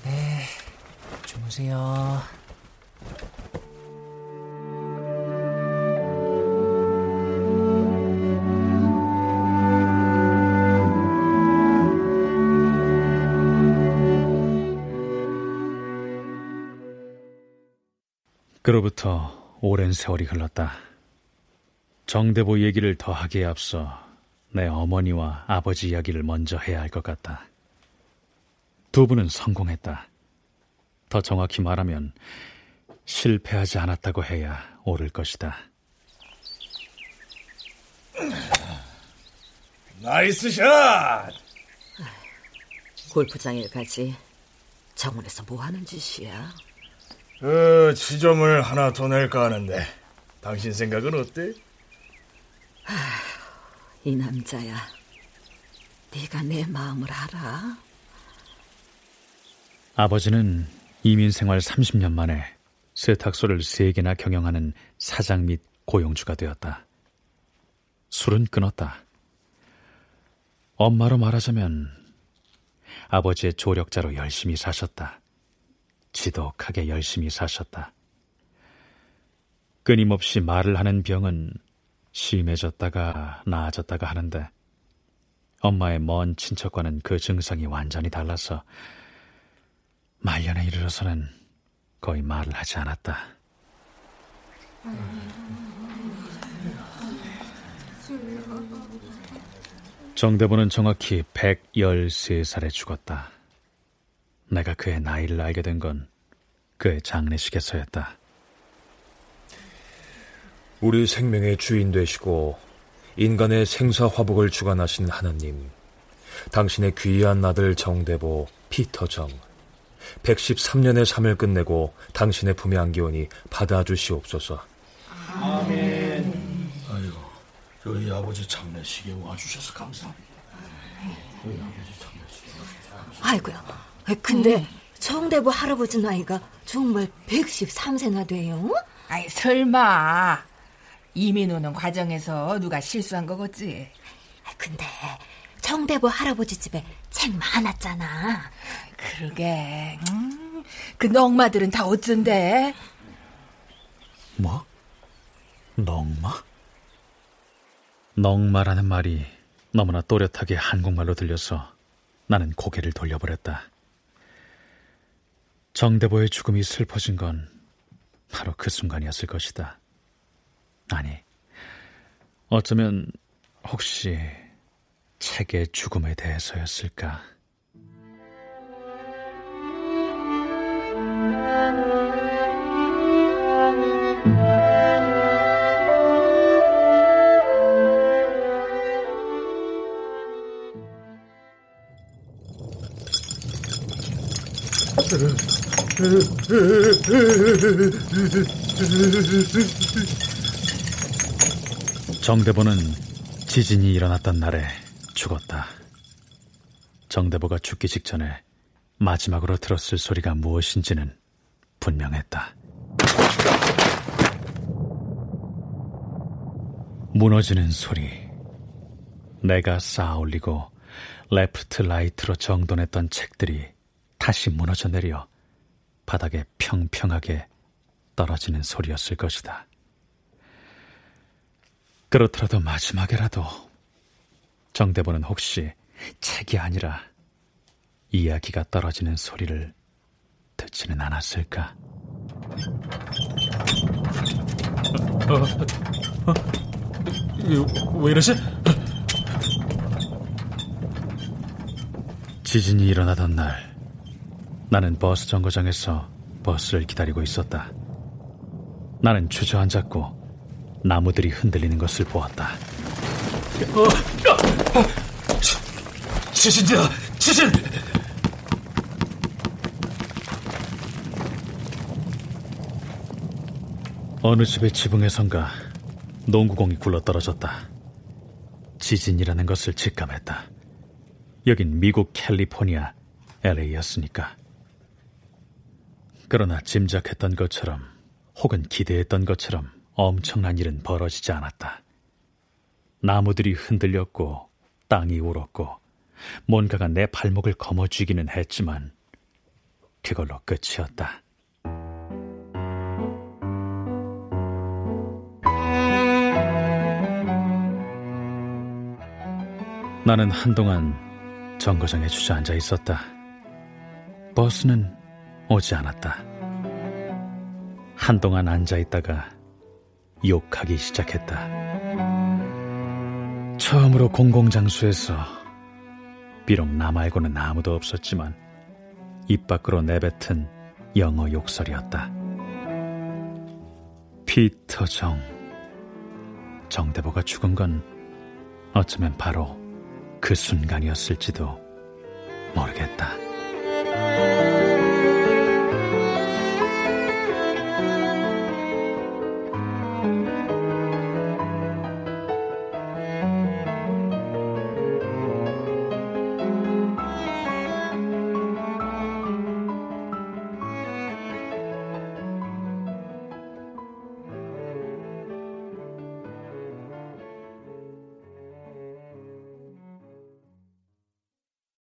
[0.04, 0.46] 네
[1.24, 2.20] 주무세요
[18.62, 20.72] 그로부터 오랜 세월이 흘렀다.
[22.06, 23.99] 정대보 얘기를 더 하기에 앞서
[24.52, 27.46] 내 어머니와 아버지 이야기를 먼저 해야 할 것 같다.
[28.92, 30.08] 두 분은 성공했다.
[31.08, 32.12] 더 정확히 말하면
[33.04, 35.56] 실패하지 않았다고 해야 옳을 것이다.
[40.00, 41.30] Nice shot!
[43.12, 44.14] 골프장에 가지.
[44.94, 46.50] 정원에서 뭐 하는 짓이야?
[47.40, 49.84] 그 지점을 하나 더 낼까 하는데
[50.40, 51.52] 당신 생각은 어때?
[54.04, 54.76] 이 남자야.
[56.12, 57.76] 네가 내 마음을 알아?
[59.94, 60.66] 아버지는
[61.02, 62.42] 이민 생활 30년 만에
[62.94, 66.86] 세탁소를 3개나 경영하는 사장 및 고용주가 되었다.
[68.08, 69.04] 술은 끊었다.
[70.76, 71.90] 엄마로 말하자면
[73.08, 75.20] 아버지의 조력자로 열심히 사셨다.
[76.12, 77.92] 지독하게 열심히 사셨다.
[79.82, 81.52] 끊임없이 말을 하는 병은
[82.12, 84.48] 심해졌다가 나아졌다가 하는데
[85.60, 88.62] 엄마의 먼 친척과는 그 증상이 완전히 달라서
[90.20, 91.28] 말년에 이르러서는
[92.00, 93.36] 거의 말을 하지 않았다.
[100.14, 103.30] 정대보는 정확히 113살에 죽었다.
[104.50, 106.08] 내가 그의 나이를 알게 된 건
[106.76, 108.16] 그의 장례식에서였다.
[110.80, 112.58] 우리 생명의 주인 되시고
[113.16, 115.70] 인간의 생사 화복을 주관하시는 하나님,
[116.52, 119.28] 당신의 귀한 아들 정대보 피터 정,
[120.22, 124.64] 113년의 삶을 끝내고 당신의 품에 안기오니 받아주시옵소서.
[125.34, 126.72] 아멘.
[126.90, 127.16] 아이고,
[127.84, 130.24] 저희 아버지 장례식에 와주셔서 감사합니다.
[131.42, 133.64] 저희 아버지 장례식에 아이고야,
[134.22, 134.66] 근데
[134.98, 138.70] 정대보 할아버지 나이가 정말 113세나 돼요?
[139.08, 140.49] 아이, 설마.
[141.14, 143.90] 이민 오는 과정에서 누가 실수한 거겠지.
[144.56, 144.84] 근데
[145.60, 148.50] 정대보 할아버지 집에 책 많았잖아.
[148.96, 149.98] 그러게.
[150.10, 150.64] 음,
[150.98, 152.74] 그 넝마들은 다 어쩐데?
[154.36, 154.64] 뭐?
[155.76, 156.42] 넝마?
[158.14, 159.24] 넝마라는 말이
[159.72, 161.72] 너무나 또렷하게 한국말로 들려서
[162.26, 163.62] 나는 고개를 돌려버렸다.
[165.72, 167.48] 정대보의 죽음이 슬퍼진 건
[168.30, 169.79] 바로 그 순간이었을 것이다.
[170.92, 171.10] 아니,
[172.48, 173.06] 어쩌면
[173.68, 174.18] 혹시
[175.20, 177.22] 책의 죽음에 대해서였을까?
[202.30, 202.76] 정대보는
[203.48, 204.64] 지진이 일어났던 날에
[205.14, 205.66] 죽었다.
[207.08, 208.44] 정대보가 죽기 직전에
[208.98, 211.18] 마지막으로 들었을 소리가 무엇인지는
[211.80, 212.54] 분명했다.
[217.14, 218.08] 무너지는 소리.
[219.42, 220.70] 내가 쌓아 올리고
[221.32, 223.66] left right로 정돈했던 책들이
[224.18, 225.26] 다시 무너져 내려
[226.06, 227.48] 바닥에 평평하게
[228.14, 229.66] 떨어지는 소리였을 것이다.
[232.10, 233.44] 그렇더라도 마지막에라도
[234.72, 235.72] 정대보는 혹시
[236.20, 237.00] 책이 아니라
[238.10, 239.72] 이야기가 떨어지는 소리를
[240.56, 241.76] 듣지는 않았을까?
[245.28, 245.34] 어,
[246.26, 248.34] 어, 어, 왜 이러지?
[252.42, 253.72] 지진이 일어나던 날,
[254.68, 256.10] 나는 버스 정거장에서
[256.42, 257.70] 버스를 기다리고 있었다.
[259.00, 260.19] 나는 주저앉았고
[260.82, 262.54] 나무들이 흔들리는 것을 보았다.
[263.74, 263.88] 어, 어,
[266.32, 266.88] 지진이다!
[267.18, 267.50] 지진!
[274.22, 275.48] 어느 집의 지붕에선가
[276.26, 277.68] 농구공이 굴러떨어졌다.
[278.78, 280.44] 지진이라는 것을 직감했다.
[281.46, 282.92] 여긴 미국 캘리포니아
[283.42, 284.36] LA였으니까.
[286.28, 287.80] 그러나 짐작했던 것처럼
[288.42, 291.82] 혹은 기대했던 것처럼 엄청난 일은 벌어지지 않았다.
[293.00, 294.48] 나무들이 흔들렸고
[294.88, 295.78] 땅이 울었고
[296.46, 298.92] 뭔가가 내 발목을 거머쥐기는 했지만
[300.02, 301.22] 그걸로 끝이었다.
[310.04, 313.00] 나는 한동안 정거장에 주저앉아 있었다.
[314.34, 314.96] 버스는
[315.48, 316.24] 오지 않았다.
[317.96, 319.39] 한동안 앉아 있다가
[320.26, 321.48] 욕하기 시작했다.
[323.58, 325.14] 처음으로 공공장소에서
[326.46, 328.34] 비록 나 말고는 아무도 없었지만
[329.28, 330.48] 입 밖으로 내뱉은
[330.96, 332.10] 영어 욕설이었다.
[334.26, 335.20] 피터 정.
[336.68, 337.82] 정대보가 죽은 건
[338.72, 339.58] 어쩌면 바로
[340.20, 341.60] 그 순간이었을지도
[342.54, 343.29] 모르겠다.